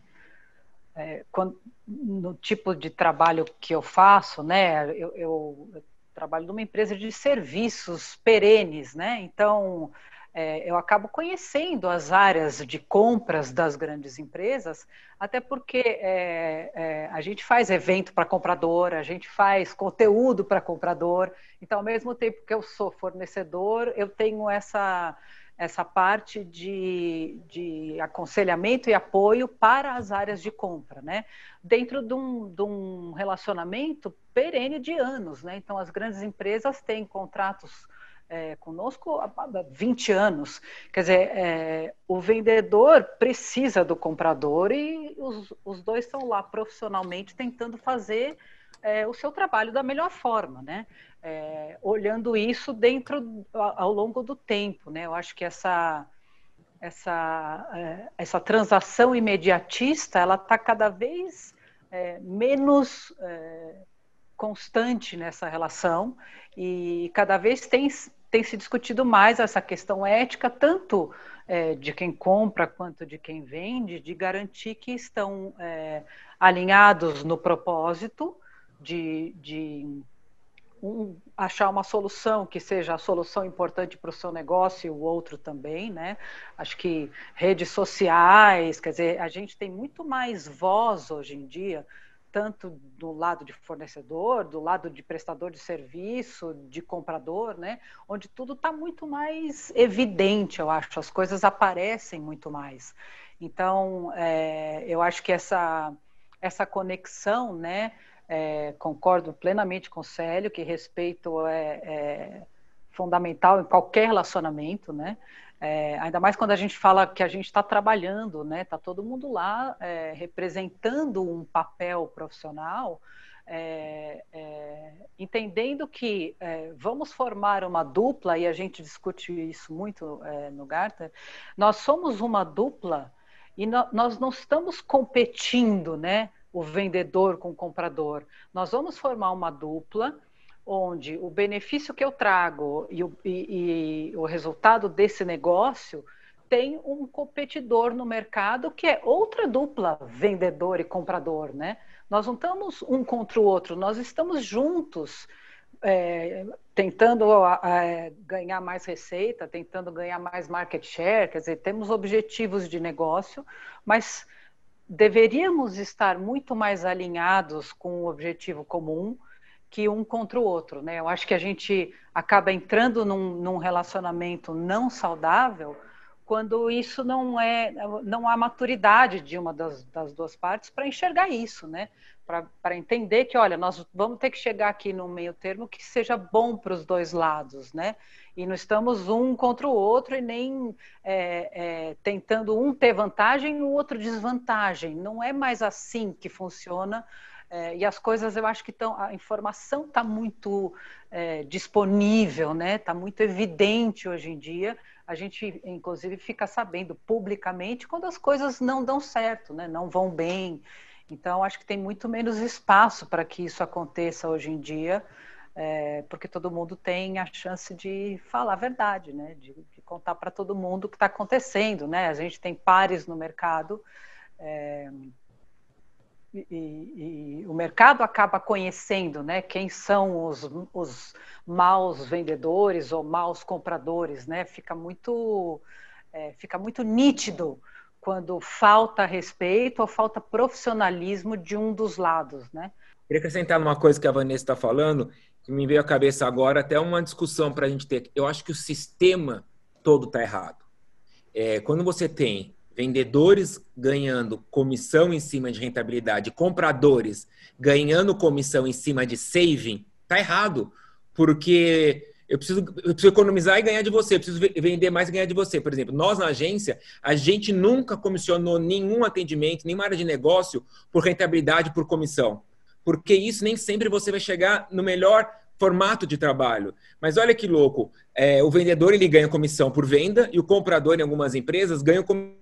é, 0.96 1.24
quando, 1.30 1.60
no 1.86 2.34
tipo 2.34 2.74
de 2.74 2.90
trabalho 2.90 3.44
que 3.60 3.74
eu 3.74 3.80
faço, 3.80 4.42
né? 4.42 4.90
Eu, 4.90 5.14
eu, 5.14 5.70
eu 5.74 5.84
trabalho 6.12 6.46
numa 6.46 6.62
empresa 6.62 6.96
de 6.96 7.12
serviços 7.12 8.16
perenes, 8.24 8.94
né? 8.94 9.20
Então 9.20 9.92
é, 10.34 10.68
eu 10.68 10.76
acabo 10.76 11.08
conhecendo 11.08 11.88
as 11.88 12.10
áreas 12.10 12.66
de 12.66 12.78
compras 12.78 13.52
das 13.52 13.76
grandes 13.76 14.18
empresas, 14.18 14.86
até 15.20 15.40
porque 15.40 15.82
é, 15.84 16.70
é, 16.74 17.08
a 17.12 17.20
gente 17.20 17.44
faz 17.44 17.68
evento 17.70 18.14
para 18.14 18.24
comprador, 18.24 18.94
a 18.94 19.02
gente 19.02 19.28
faz 19.28 19.74
conteúdo 19.74 20.44
para 20.44 20.60
comprador. 20.60 21.30
Então, 21.60 21.78
ao 21.78 21.84
mesmo 21.84 22.14
tempo 22.14 22.46
que 22.46 22.54
eu 22.54 22.62
sou 22.62 22.90
fornecedor, 22.90 23.92
eu 23.94 24.08
tenho 24.08 24.48
essa 24.48 25.16
essa 25.58 25.84
parte 25.84 26.42
de, 26.42 27.38
de 27.46 28.00
aconselhamento 28.00 28.88
e 28.88 28.94
apoio 28.94 29.46
para 29.46 29.94
as 29.94 30.10
áreas 30.10 30.42
de 30.42 30.50
compra, 30.50 31.00
né? 31.02 31.24
Dentro 31.62 32.02
de 32.02 32.14
um, 32.14 32.52
de 32.52 32.62
um 32.62 33.12
relacionamento 33.12 34.12
perene 34.34 34.80
de 34.80 34.92
anos, 34.92 35.42
né? 35.44 35.56
Então, 35.56 35.78
as 35.78 35.90
grandes 35.90 36.22
empresas 36.22 36.80
têm 36.80 37.04
contratos 37.04 37.86
é, 38.32 38.56
conosco 38.56 39.20
há 39.20 39.30
20 39.70 40.10
anos. 40.10 40.62
Quer 40.90 41.00
dizer, 41.00 41.20
é, 41.36 41.94
o 42.08 42.18
vendedor 42.18 43.04
precisa 43.18 43.84
do 43.84 43.94
comprador 43.94 44.72
e 44.72 45.14
os, 45.18 45.52
os 45.62 45.82
dois 45.82 46.06
estão 46.06 46.26
lá 46.26 46.42
profissionalmente 46.42 47.36
tentando 47.36 47.76
fazer 47.76 48.38
é, 48.82 49.06
o 49.06 49.12
seu 49.12 49.30
trabalho 49.30 49.70
da 49.70 49.82
melhor 49.82 50.10
forma, 50.10 50.62
né? 50.62 50.86
É, 51.22 51.78
olhando 51.82 52.34
isso 52.34 52.72
dentro 52.72 53.46
ao 53.52 53.92
longo 53.92 54.22
do 54.22 54.34
tempo, 54.34 54.90
né? 54.90 55.04
Eu 55.04 55.14
acho 55.14 55.36
que 55.36 55.44
essa 55.44 56.06
essa 56.80 57.70
é, 57.74 58.08
essa 58.16 58.40
transação 58.40 59.14
imediatista 59.14 60.18
ela 60.18 60.34
está 60.36 60.58
cada 60.58 60.88
vez 60.88 61.54
é, 61.90 62.18
menos 62.20 63.14
é, 63.20 63.82
constante 64.36 65.16
nessa 65.16 65.48
relação 65.48 66.16
e 66.56 67.10
cada 67.14 67.36
vez 67.36 67.66
tem 67.68 67.86
tem 68.32 68.42
se 68.42 68.56
discutido 68.56 69.04
mais 69.04 69.38
essa 69.38 69.60
questão 69.60 70.06
ética 70.06 70.48
tanto 70.48 71.14
é, 71.46 71.74
de 71.74 71.92
quem 71.92 72.10
compra 72.10 72.66
quanto 72.66 73.04
de 73.04 73.18
quem 73.18 73.42
vende, 73.42 74.00
de 74.00 74.14
garantir 74.14 74.74
que 74.74 74.92
estão 74.92 75.52
é, 75.58 76.02
alinhados 76.40 77.22
no 77.22 77.36
propósito 77.36 78.34
de, 78.80 79.34
de 79.36 80.02
um, 80.82 81.14
achar 81.36 81.68
uma 81.68 81.84
solução 81.84 82.46
que 82.46 82.58
seja 82.58 82.94
a 82.94 82.98
solução 82.98 83.44
importante 83.44 83.98
para 83.98 84.08
o 84.08 84.14
seu 84.14 84.32
negócio 84.32 84.86
e 84.86 84.90
o 84.90 84.98
outro 84.98 85.36
também, 85.36 85.92
né? 85.92 86.16
Acho 86.56 86.78
que 86.78 87.10
redes 87.34 87.68
sociais, 87.68 88.80
quer 88.80 88.90
dizer, 88.92 89.20
a 89.20 89.28
gente 89.28 89.58
tem 89.58 89.70
muito 89.70 90.02
mais 90.02 90.48
voz 90.48 91.10
hoje 91.10 91.36
em 91.36 91.46
dia, 91.46 91.86
tanto 92.32 92.70
do 92.98 93.12
lado 93.12 93.44
de 93.44 93.52
fornecedor, 93.52 94.44
do 94.44 94.58
lado 94.58 94.88
de 94.88 95.02
prestador 95.02 95.50
de 95.50 95.58
serviço, 95.58 96.54
de 96.68 96.80
comprador, 96.80 97.58
né? 97.58 97.78
Onde 98.08 98.26
tudo 98.26 98.54
está 98.54 98.72
muito 98.72 99.06
mais 99.06 99.70
evidente, 99.76 100.58
eu 100.58 100.70
acho, 100.70 100.98
as 100.98 101.10
coisas 101.10 101.44
aparecem 101.44 102.18
muito 102.18 102.50
mais. 102.50 102.94
Então, 103.38 104.10
é, 104.16 104.82
eu 104.86 105.02
acho 105.02 105.22
que 105.22 105.30
essa 105.30 105.92
essa 106.40 106.66
conexão, 106.66 107.54
né? 107.54 107.92
É, 108.28 108.72
concordo 108.78 109.32
plenamente 109.32 109.90
com 109.90 110.00
o 110.00 110.04
Célio 110.04 110.50
que 110.50 110.62
respeito 110.62 111.46
é, 111.46 111.80
é 111.84 112.42
fundamental 112.90 113.60
em 113.60 113.64
qualquer 113.64 114.06
relacionamento, 114.06 114.92
né? 114.92 115.16
É, 115.64 115.96
ainda 116.00 116.18
mais 116.18 116.34
quando 116.34 116.50
a 116.50 116.56
gente 116.56 116.76
fala 116.76 117.06
que 117.06 117.22
a 117.22 117.28
gente 117.28 117.44
está 117.44 117.62
trabalhando, 117.62 118.42
né? 118.42 118.64
Tá 118.64 118.76
todo 118.76 119.00
mundo 119.00 119.30
lá 119.30 119.76
é, 119.78 120.12
representando 120.12 121.22
um 121.22 121.44
papel 121.44 122.10
profissional, 122.12 123.00
é, 123.46 124.24
é 124.32 124.92
entendendo 125.16 125.86
que 125.86 126.34
é, 126.40 126.72
vamos 126.76 127.12
formar 127.12 127.62
uma 127.62 127.84
dupla 127.84 128.36
e 128.36 128.44
a 128.44 128.52
gente 128.52 128.82
discute 128.82 129.32
isso 129.32 129.72
muito 129.72 130.20
é, 130.24 130.50
no 130.50 130.66
Gartner. 130.66 131.12
Nós 131.56 131.76
somos 131.76 132.20
uma 132.20 132.42
dupla 132.42 133.12
e 133.56 133.64
no, 133.64 133.86
nós 133.92 134.18
não 134.18 134.30
estamos 134.30 134.80
competindo, 134.80 135.96
né? 135.96 136.30
o 136.52 136.60
vendedor 136.60 137.38
com 137.38 137.50
o 137.50 137.54
comprador. 137.54 138.24
Nós 138.52 138.72
vamos 138.72 138.98
formar 138.98 139.30
uma 139.30 139.50
dupla 139.50 140.18
onde 140.64 141.18
o 141.18 141.28
benefício 141.28 141.92
que 141.92 142.04
eu 142.04 142.12
trago 142.12 142.86
e 142.90 143.02
o, 143.02 143.12
e, 143.24 144.10
e 144.12 144.16
o 144.16 144.24
resultado 144.24 144.88
desse 144.88 145.24
negócio 145.24 146.04
tem 146.48 146.78
um 146.84 147.06
competidor 147.06 147.94
no 147.94 148.04
mercado 148.04 148.70
que 148.70 148.86
é 148.86 149.00
outra 149.02 149.48
dupla, 149.48 149.98
vendedor 150.02 150.80
e 150.80 150.84
comprador, 150.84 151.54
né? 151.54 151.78
Nós 152.10 152.26
não 152.26 152.34
estamos 152.34 152.82
um 152.82 153.02
contra 153.02 153.40
o 153.40 153.44
outro, 153.44 153.74
nós 153.74 153.96
estamos 153.96 154.44
juntos, 154.44 155.26
é, 155.80 156.44
tentando 156.74 157.24
é, 157.64 158.12
ganhar 158.26 158.60
mais 158.60 158.84
receita, 158.84 159.48
tentando 159.48 159.90
ganhar 159.90 160.18
mais 160.18 160.46
market 160.46 160.84
share, 160.84 161.30
quer 161.30 161.38
dizer, 161.38 161.56
temos 161.56 161.90
objetivos 161.90 162.68
de 162.68 162.78
negócio, 162.78 163.46
mas 163.84 164.26
deveríamos 164.86 165.78
estar 165.78 166.18
muito 166.18 166.54
mais 166.54 166.84
alinhados 166.84 167.72
com 167.72 168.02
o 168.02 168.10
objetivo 168.10 168.62
comum 168.62 169.16
que 169.72 169.88
um 169.88 170.04
contra 170.04 170.38
o 170.38 170.44
outro, 170.44 170.82
né? 170.82 171.00
Eu 171.00 171.08
acho 171.08 171.26
que 171.26 171.34
a 171.34 171.38
gente 171.38 171.92
acaba 172.14 172.52
entrando 172.52 173.04
num, 173.04 173.36
num 173.36 173.56
relacionamento 173.56 174.54
não 174.54 174.88
saudável 174.88 175.74
quando 176.24 176.70
isso 176.70 177.02
não 177.02 177.40
é, 177.40 177.72
não 178.04 178.28
há 178.28 178.36
maturidade 178.36 179.20
de 179.20 179.36
uma 179.36 179.52
das, 179.52 179.82
das 179.84 180.12
duas 180.12 180.36
partes 180.36 180.70
para 180.70 180.86
enxergar 180.86 181.28
isso, 181.28 181.66
né? 181.66 181.88
Para 182.62 182.76
entender 182.76 183.24
que, 183.24 183.36
olha, 183.36 183.56
nós 183.56 183.84
vamos 183.92 184.18
ter 184.18 184.30
que 184.30 184.38
chegar 184.38 184.68
aqui 184.68 184.92
no 184.92 185.08
meio 185.08 185.34
termo 185.34 185.66
que 185.66 185.82
seja 185.82 186.16
bom 186.16 186.56
para 186.56 186.74
os 186.74 186.86
dois 186.86 187.12
lados, 187.12 187.72
né? 187.72 187.96
e 188.36 188.46
não 188.46 188.54
estamos 188.54 189.08
um 189.08 189.36
contra 189.36 189.68
o 189.68 189.74
outro 189.74 190.16
e 190.16 190.20
nem 190.20 190.74
é, 191.04 191.50
é, 191.52 191.96
tentando 192.02 192.58
um 192.58 192.74
ter 192.74 192.94
vantagem 192.94 193.58
e 193.58 193.62
o 193.62 193.68
outro 193.68 193.98
desvantagem. 193.98 194.94
Não 194.94 195.22
é 195.22 195.32
mais 195.32 195.62
assim 195.62 196.12
que 196.18 196.28
funciona. 196.28 197.04
É, 197.52 197.76
e 197.76 197.84
as 197.84 197.98
coisas, 197.98 198.34
eu 198.36 198.46
acho 198.46 198.64
que 198.64 198.70
estão. 198.70 198.98
A 198.98 199.12
informação 199.12 199.84
está 199.84 200.02
muito 200.02 200.74
é, 201.10 201.44
disponível, 201.44 202.54
né? 202.54 202.76
Está 202.76 202.94
muito 202.94 203.20
evidente 203.20 204.08
hoje 204.08 204.30
em 204.30 204.38
dia. 204.38 204.76
A 205.06 205.14
gente, 205.14 205.60
inclusive, 205.62 206.16
fica 206.16 206.46
sabendo 206.46 206.94
publicamente 206.94 207.86
quando 207.86 208.06
as 208.06 208.16
coisas 208.16 208.60
não 208.60 208.82
dão 208.82 208.98
certo, 209.00 209.52
né? 209.52 209.68
Não 209.68 209.90
vão 209.90 210.10
bem. 210.10 210.62
Então, 211.10 211.44
acho 211.44 211.58
que 211.58 211.66
tem 211.66 211.76
muito 211.76 212.08
menos 212.08 212.38
espaço 212.38 213.06
para 213.06 213.24
que 213.24 213.44
isso 213.44 213.62
aconteça 213.62 214.28
hoje 214.28 214.50
em 214.50 214.58
dia 214.58 215.04
é, 215.54 216.02
porque 216.08 216.26
todo 216.26 216.50
mundo 216.50 216.74
tem 216.76 217.18
a 217.18 217.26
chance 217.26 217.74
de 217.74 218.18
falar 218.26 218.54
a 218.54 218.56
verdade, 218.56 219.12
né? 219.12 219.34
de, 219.34 219.52
de 219.52 219.82
contar 219.82 220.14
para 220.14 220.30
todo 220.30 220.54
mundo 220.54 220.86
o 220.86 220.88
que 220.88 220.96
está 220.96 221.06
acontecendo. 221.06 221.86
Né? 221.86 222.08
A 222.08 222.14
gente 222.14 222.40
tem 222.40 222.54
pares 222.54 223.06
no 223.06 223.16
mercado 223.16 223.82
é, 224.38 224.90
e, 226.34 227.42
e, 227.42 227.46
o 227.46 227.52
mercado 227.52 228.02
acaba 228.02 228.40
conhecendo 228.40 229.22
né, 229.22 229.42
quem 229.42 229.68
são 229.68 230.26
os, 230.26 230.50
os 230.72 231.14
maus 231.46 232.06
vendedores 232.06 232.90
ou 232.90 233.02
maus 233.02 233.44
compradores. 233.44 234.26
Né? 234.26 234.44
Fica, 234.44 234.74
muito, 234.74 235.60
é, 236.12 236.32
fica 236.38 236.58
muito 236.58 236.82
nítido 236.82 237.60
quando 238.00 238.40
falta 238.40 239.04
respeito 239.04 239.80
ou 239.80 239.86
falta 239.86 240.20
profissionalismo 240.20 241.36
de 241.36 241.56
um 241.56 241.72
dos 241.72 241.98
lados. 241.98 242.50
Né? 242.52 242.72
Queria 243.06 243.18
acrescentar 243.18 243.60
uma 243.60 243.76
coisa 243.76 244.00
que 244.00 244.08
a 244.08 244.12
Vanessa 244.12 244.42
está 244.42 244.56
falando, 244.56 245.10
que 245.42 245.52
me 245.52 245.66
veio 245.66 245.80
à 245.80 245.84
cabeça 245.84 246.26
agora, 246.26 246.60
até 246.60 246.80
uma 246.80 247.02
discussão 247.02 247.52
para 247.52 247.66
a 247.66 247.68
gente 247.68 247.86
ter. 247.86 248.10
Eu 248.14 248.26
acho 248.26 248.42
que 248.42 248.52
o 248.52 248.54
sistema 248.54 249.44
todo 249.82 250.06
está 250.06 250.22
errado. 250.22 250.64
É, 251.34 251.60
quando 251.60 251.84
você 251.84 252.08
tem 252.08 252.54
vendedores 252.76 253.60
ganhando 253.76 254.38
comissão 254.50 255.12
em 255.12 255.20
cima 255.20 255.50
de 255.50 255.60
rentabilidade, 255.60 256.30
compradores 256.30 257.26
ganhando 257.58 258.14
comissão 258.14 258.66
em 258.66 258.72
cima 258.72 259.06
de 259.06 259.16
saving, 259.16 259.84
tá 260.08 260.18
errado. 260.18 260.72
Porque 261.14 262.14
eu 262.28 262.38
preciso, 262.38 262.60
eu 262.60 262.94
preciso 262.94 263.08
economizar 263.08 263.58
e 263.58 263.62
ganhar 263.62 263.82
de 263.82 263.90
você, 263.90 264.14
eu 264.14 264.18
preciso 264.18 264.40
vender 264.40 264.90
mais 264.90 265.08
e 265.08 265.12
ganhar 265.12 265.26
de 265.26 265.34
você. 265.34 265.60
Por 265.60 265.72
exemplo, 265.72 265.94
nós 265.94 266.18
na 266.18 266.26
agência, 266.26 266.78
a 267.02 267.14
gente 267.14 267.52
nunca 267.52 267.96
comissionou 267.96 268.58
nenhum 268.58 269.04
atendimento, 269.04 269.64
nenhuma 269.64 269.84
área 269.84 269.96
de 269.96 270.04
negócio 270.04 270.64
por 270.90 271.04
rentabilidade 271.04 271.72
por 271.74 271.86
comissão 271.86 272.42
porque 272.84 273.14
isso 273.14 273.44
nem 273.44 273.56
sempre 273.56 273.88
você 273.88 274.10
vai 274.10 274.20
chegar 274.20 274.66
no 274.70 274.82
melhor 274.82 275.28
formato 275.58 276.06
de 276.06 276.16
trabalho. 276.16 276.74
Mas 277.00 277.16
olha 277.16 277.34
que 277.34 277.46
louco, 277.46 277.92
é, 278.14 278.42
o 278.42 278.50
vendedor 278.50 278.92
ele 278.92 279.06
ganha 279.06 279.28
comissão 279.28 279.70
por 279.70 279.86
venda 279.86 280.28
e 280.32 280.38
o 280.38 280.44
comprador 280.44 280.98
em 280.98 281.02
algumas 281.02 281.34
empresas 281.34 281.82
ganha 281.82 282.02
comissão 282.02 282.41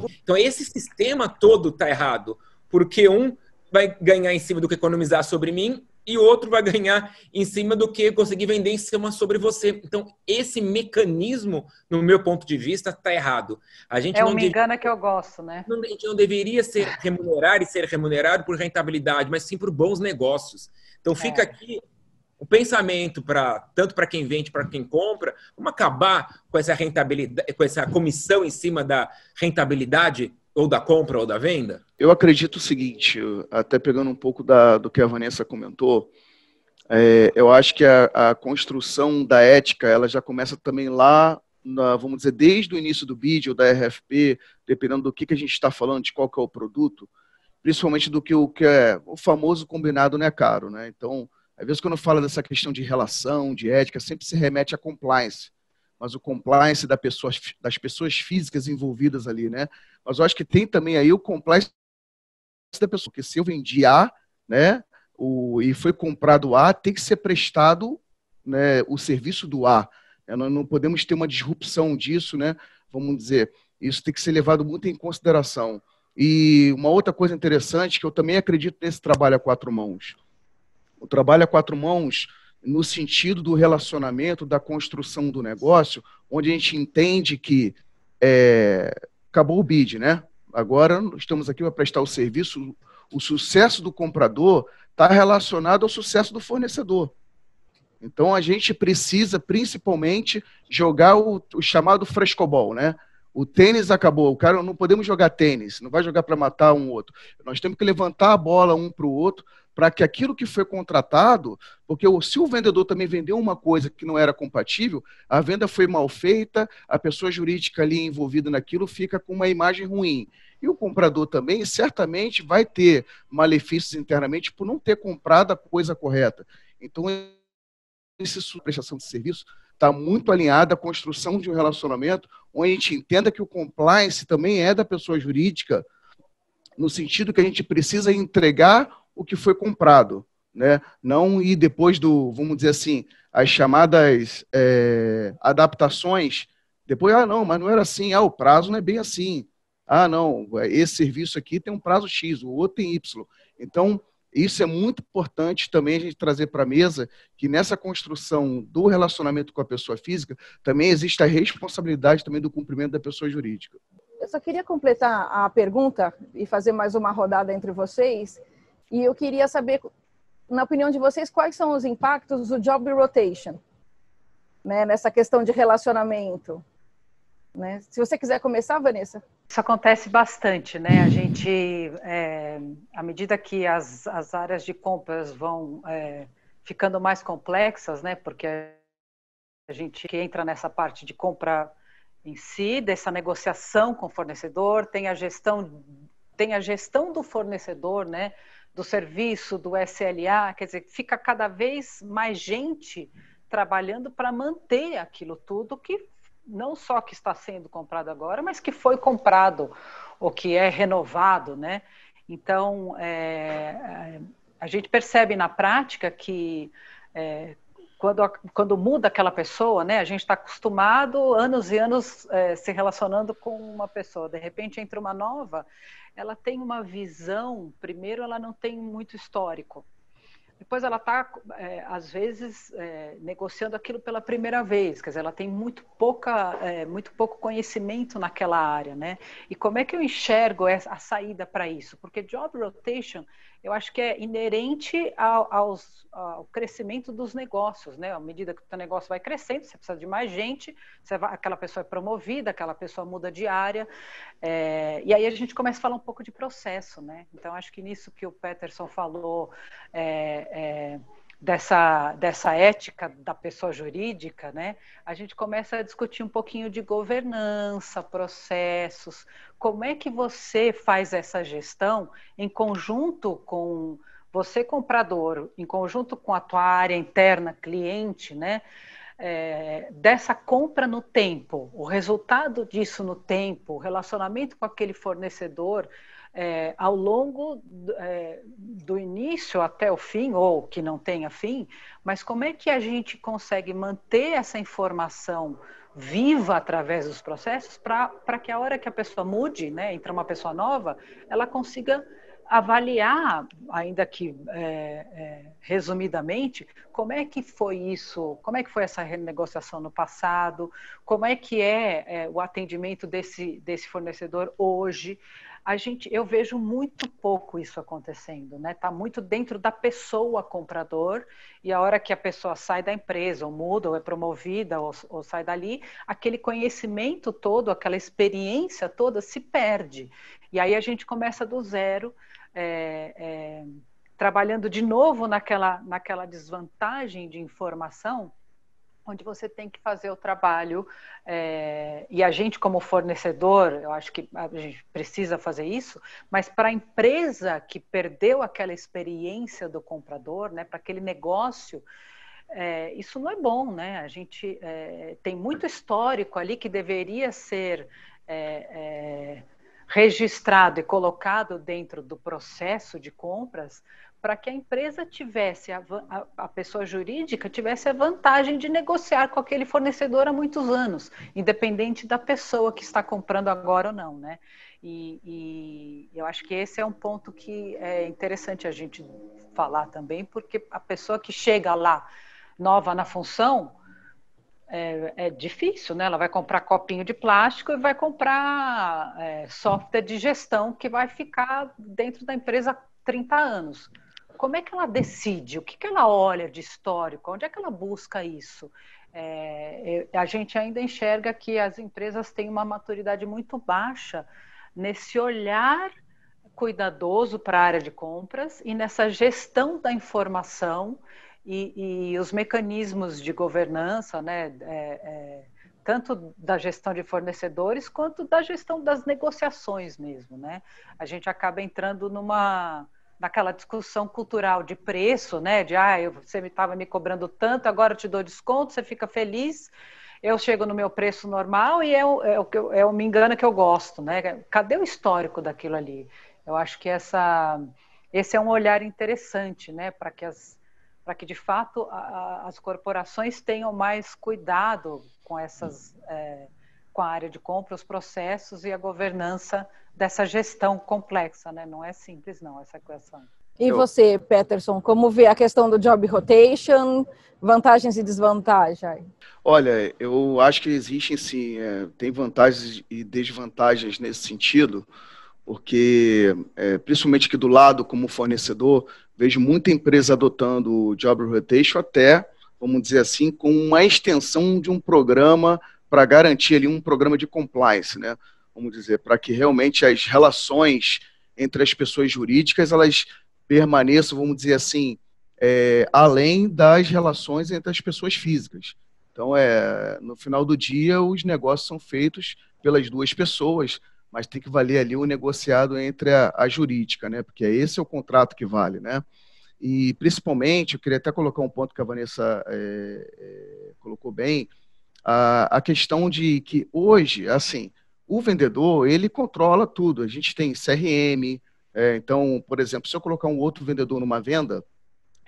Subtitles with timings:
[0.00, 0.10] por...
[0.22, 3.36] Então esse sistema todo está errado, porque um
[3.72, 7.74] vai ganhar em cima do que economizar sobre mim e outro vai ganhar em cima
[7.74, 9.80] do que conseguir vender em cima sobre você.
[9.82, 13.58] Então, esse mecanismo, no meu ponto de vista, está errado.
[13.88, 15.64] A gente é não me engana que eu gosto, né?
[15.66, 19.70] Não, a gente não deveria ser remunerar e ser remunerado por rentabilidade, mas sim por
[19.70, 20.70] bons negócios.
[21.00, 21.44] Então, fica é.
[21.44, 21.80] aqui
[22.38, 27.52] o pensamento para tanto para quem vende, para quem compra, vamos acabar com essa rentabilidade,
[27.54, 31.82] com essa comissão em cima da rentabilidade ou da compra ou da venda?
[31.98, 33.20] Eu acredito o seguinte,
[33.50, 36.10] até pegando um pouco da, do que a Vanessa comentou,
[36.88, 41.96] é, eu acho que a, a, construção da ética ela já começa também lá, na,
[41.96, 45.36] vamos dizer, desde o início do BID ou da RFP, dependendo do que, que a
[45.36, 47.08] gente está falando, de qual que é o produto,
[47.62, 50.86] principalmente do que o que é o famoso combinado não é caro, né?
[50.88, 54.78] Então, às vezes quando fala dessa questão de relação, de ética, sempre se remete a
[54.78, 55.50] compliance,
[55.98, 59.68] mas o compliance da pessoa, das pessoas físicas envolvidas ali, né?
[60.04, 61.70] Mas eu acho que tem também aí o compliance
[62.80, 64.12] da pessoa, porque se eu vendi A,
[64.48, 64.82] né,
[65.16, 68.00] o, e foi comprado A, tem que ser prestado
[68.44, 69.88] né, o serviço do A.
[70.26, 72.56] É, nós não podemos ter uma disrupção disso, né?
[72.90, 75.80] Vamos dizer, isso tem que ser levado muito em consideração.
[76.16, 80.16] E uma outra coisa interessante, que eu também acredito nesse trabalho a quatro mãos.
[81.04, 82.28] O trabalho a quatro mãos,
[82.64, 87.74] no sentido do relacionamento, da construção do negócio, onde a gente entende que
[88.18, 88.90] é,
[89.30, 90.22] acabou o bid, né?
[90.50, 92.74] Agora estamos aqui para prestar o serviço.
[93.12, 97.12] O sucesso do comprador está relacionado ao sucesso do fornecedor.
[98.00, 102.94] Então a gente precisa principalmente jogar o, o chamado frescobol, né?
[103.34, 106.90] O tênis acabou, o cara não podemos jogar tênis, não vai jogar para matar um
[106.90, 107.14] outro.
[107.44, 110.64] Nós temos que levantar a bola um para o outro para que aquilo que foi
[110.64, 115.66] contratado, porque se o vendedor também vendeu uma coisa que não era compatível, a venda
[115.66, 120.28] foi mal feita, a pessoa jurídica ali envolvida naquilo fica com uma imagem ruim.
[120.62, 125.94] E o comprador também certamente vai ter malefícios internamente por não ter comprado a coisa
[125.94, 126.46] correta.
[126.80, 127.04] Então,
[128.18, 132.94] essa prestação de serviço está muito alinhada à construção de um relacionamento onde a gente
[132.94, 135.84] entenda que o compliance também é da pessoa jurídica,
[136.78, 140.80] no sentido que a gente precisa entregar o que foi comprado, né?
[141.02, 146.46] Não ir depois do, vamos dizer assim, as chamadas é, adaptações.
[146.86, 148.12] Depois, ah, não, mas não era assim.
[148.12, 149.46] Ah, o prazo não é bem assim.
[149.86, 153.24] Ah, não, esse serviço aqui tem um prazo X, o outro tem Y.
[153.58, 154.00] Então,
[154.34, 158.86] isso é muito importante também a gente trazer para a mesa que nessa construção do
[158.86, 163.78] relacionamento com a pessoa física também existe a responsabilidade também do cumprimento da pessoa jurídica.
[164.20, 168.40] Eu só queria completar a pergunta e fazer mais uma rodada entre vocês.
[168.90, 169.80] E eu queria saber,
[170.48, 173.58] na opinião de vocês, quais são os impactos do job rotation
[174.64, 176.64] né, nessa questão de relacionamento.
[177.54, 177.80] Né?
[177.90, 179.22] Se você quiser começar, Vanessa.
[179.48, 181.02] Isso acontece bastante, né?
[181.04, 182.58] A gente, é,
[182.96, 186.26] à medida que as, as áreas de compras vão é,
[186.64, 188.16] ficando mais complexas, né?
[188.16, 188.46] Porque
[189.68, 191.70] a gente que entra nessa parte de compra
[192.24, 195.84] em si, dessa negociação com o fornecedor, tem a gestão,
[196.36, 198.32] tem a gestão do fornecedor, né?
[198.74, 203.10] Do serviço, do SLA, quer dizer, fica cada vez mais gente
[203.48, 206.08] trabalhando para manter aquilo tudo que
[206.46, 209.74] não só que está sendo comprado agora, mas que foi comprado
[210.20, 211.82] ou que é renovado, né?
[212.28, 214.20] Então, é,
[214.60, 216.70] a gente percebe na prática que
[217.14, 217.56] é,
[217.98, 219.98] quando, quando muda aquela pessoa, né?
[219.98, 224.80] A gente está acostumado anos e anos é, se relacionando com uma pessoa, de repente
[224.80, 225.66] entra uma nova,
[226.16, 229.84] ela tem uma visão, primeiro, ela não tem muito histórico.
[230.58, 235.32] Depois ela está, é, às vezes, é, negociando aquilo pela primeira vez, quer dizer, ela
[235.32, 239.18] tem muito, pouca, é, muito pouco conhecimento naquela área, né?
[239.50, 241.96] E como é que eu enxergo a saída para isso?
[241.96, 243.26] Porque job rotation
[243.64, 248.12] eu acho que é inerente ao, aos, ao crescimento dos negócios, né?
[248.12, 250.76] À medida que o negócio vai crescendo, você precisa de mais gente,
[251.18, 253.88] vai, aquela pessoa é promovida, aquela pessoa muda de área,
[254.42, 257.26] é, e aí a gente começa a falar um pouco de processo, né?
[257.32, 259.50] Então, acho que nisso que o Peterson falou,
[259.94, 261.00] é, é,
[261.44, 266.80] dessa, dessa ética da pessoa jurídica, né, a gente começa a discutir um pouquinho de
[266.80, 269.26] governança, processos,
[269.58, 273.98] como é que você faz essa gestão em conjunto com
[274.32, 278.62] você comprador, em conjunto com a tua área interna, cliente, né,
[279.18, 285.88] é, dessa compra no tempo, o resultado disso no tempo, o relacionamento com aquele fornecedor,
[286.34, 287.62] é, ao longo
[287.98, 291.68] é, do início até o fim, ou que não tenha fim,
[292.02, 295.58] mas como é que a gente consegue manter essa informação
[295.94, 300.24] viva através dos processos para que a hora que a pessoa mude, né, entra uma
[300.24, 302.04] pessoa nova, ela consiga
[302.46, 308.84] avaliar, ainda que é, é, resumidamente, como é que foi isso, como é que foi
[308.84, 310.70] essa renegociação no passado,
[311.04, 315.18] como é que é, é o atendimento desse, desse fornecedor hoje.
[315.64, 318.72] A gente, eu vejo muito pouco isso acontecendo, né?
[318.72, 321.24] Está muito dentro da pessoa comprador
[321.62, 324.92] e a hora que a pessoa sai da empresa, ou muda, ou é promovida, ou,
[325.08, 330.10] ou sai dali, aquele conhecimento todo, aquela experiência toda se perde.
[330.52, 332.14] E aí a gente começa do zero
[332.54, 333.64] é, é,
[334.16, 338.32] trabalhando de novo naquela, naquela desvantagem de informação,
[339.06, 340.86] onde você tem que fazer o trabalho,
[341.26, 346.48] é, e a gente, como fornecedor, eu acho que a gente precisa fazer isso, mas
[346.48, 351.82] para a empresa que perdeu aquela experiência do comprador, né, para aquele negócio,
[352.48, 354.00] é, isso não é bom, né?
[354.00, 357.88] A gente é, tem muito histórico ali que deveria ser
[358.26, 359.42] é, é,
[359.94, 363.80] registrado e colocado dentro do processo de compras
[364.20, 365.80] para que a empresa tivesse, a,
[366.36, 372.08] a, pessoa jurídica tivesse a vantagem de negociar com aquele fornecedor há muitos anos, independente
[372.08, 374.40] da pessoa que está comprando agora ou não, né?
[374.82, 379.08] E, e eu acho que esse é um ponto que é interessante a gente
[379.54, 382.04] falar também, porque a pessoa que chega lá
[382.58, 383.76] nova na função,
[384.74, 386.04] é, é, difícil, né?
[386.04, 391.06] Ela vai comprar copinho de plástico e vai comprar é, software de gestão que vai
[391.06, 393.88] ficar dentro da empresa há 30 anos.
[394.36, 395.60] Como é que ela decide?
[395.60, 397.32] O que, que ela olha de histórico?
[397.32, 398.68] Onde é que ela busca isso?
[399.12, 404.26] É, a gente ainda enxerga que as empresas têm uma maturidade muito baixa
[404.74, 405.92] nesse olhar
[406.56, 410.98] cuidadoso para a área de compras e nessa gestão da informação
[411.44, 415.44] e, e os mecanismos de governança, né, é, é,
[415.84, 420.62] tanto da gestão de fornecedores quanto da gestão das negociações mesmo, né?
[420.98, 422.86] A gente acaba entrando numa
[423.20, 425.62] naquela discussão cultural de preço, né?
[425.62, 429.06] De ah, eu, você estava me cobrando tanto, agora eu te dou desconto, você fica
[429.06, 429.70] feliz.
[430.22, 433.36] Eu chego no meu preço normal e é o, é eu, é o me engana
[433.36, 434.42] que eu gosto, né?
[434.50, 436.08] Cadê o histórico daquilo ali?
[436.46, 437.60] Eu acho que essa
[438.12, 439.90] esse é um olhar interessante, né?
[439.90, 440.58] Para que as
[441.04, 446.46] para que de fato a, as corporações tenham mais cuidado com essas é,
[446.92, 451.66] com a área de compra, os processos e a governança dessa gestão complexa, né?
[451.66, 453.20] Não é simples não essa equação.
[453.58, 457.06] E você, Peterson, como vê a questão do job rotation,
[457.40, 459.04] vantagens e desvantagens?
[459.44, 464.86] Olha, eu acho que existem sim, é, tem vantagens e desvantagens nesse sentido,
[465.44, 471.78] porque é, principalmente aqui do lado, como fornecedor, vejo muita empresa adotando o job rotation
[471.78, 472.26] até,
[472.58, 477.26] vamos dizer assim, com uma extensão de um programa para garantir ali um programa de
[477.26, 478.16] compliance, né?
[478.54, 481.00] Vamos dizer, para que realmente as relações
[481.36, 483.04] entre as pessoas jurídicas elas
[483.46, 484.98] permaneçam, vamos dizer assim,
[485.40, 488.74] é, além das relações entre as pessoas físicas.
[489.12, 493.80] Então, é, no final do dia, os negócios são feitos pelas duas pessoas,
[494.14, 497.20] mas tem que valer ali o negociado entre a, a jurídica, né?
[497.20, 499.02] Porque esse é o contrato que vale, né?
[499.60, 504.48] E principalmente, eu queria até colocar um ponto que a Vanessa é, é, colocou bem,
[505.04, 507.72] a, a questão de que hoje, assim,
[508.06, 510.02] o vendedor ele controla tudo.
[510.02, 511.40] A gente tem CRM,
[511.74, 514.62] é, então, por exemplo, se eu colocar um outro vendedor numa venda,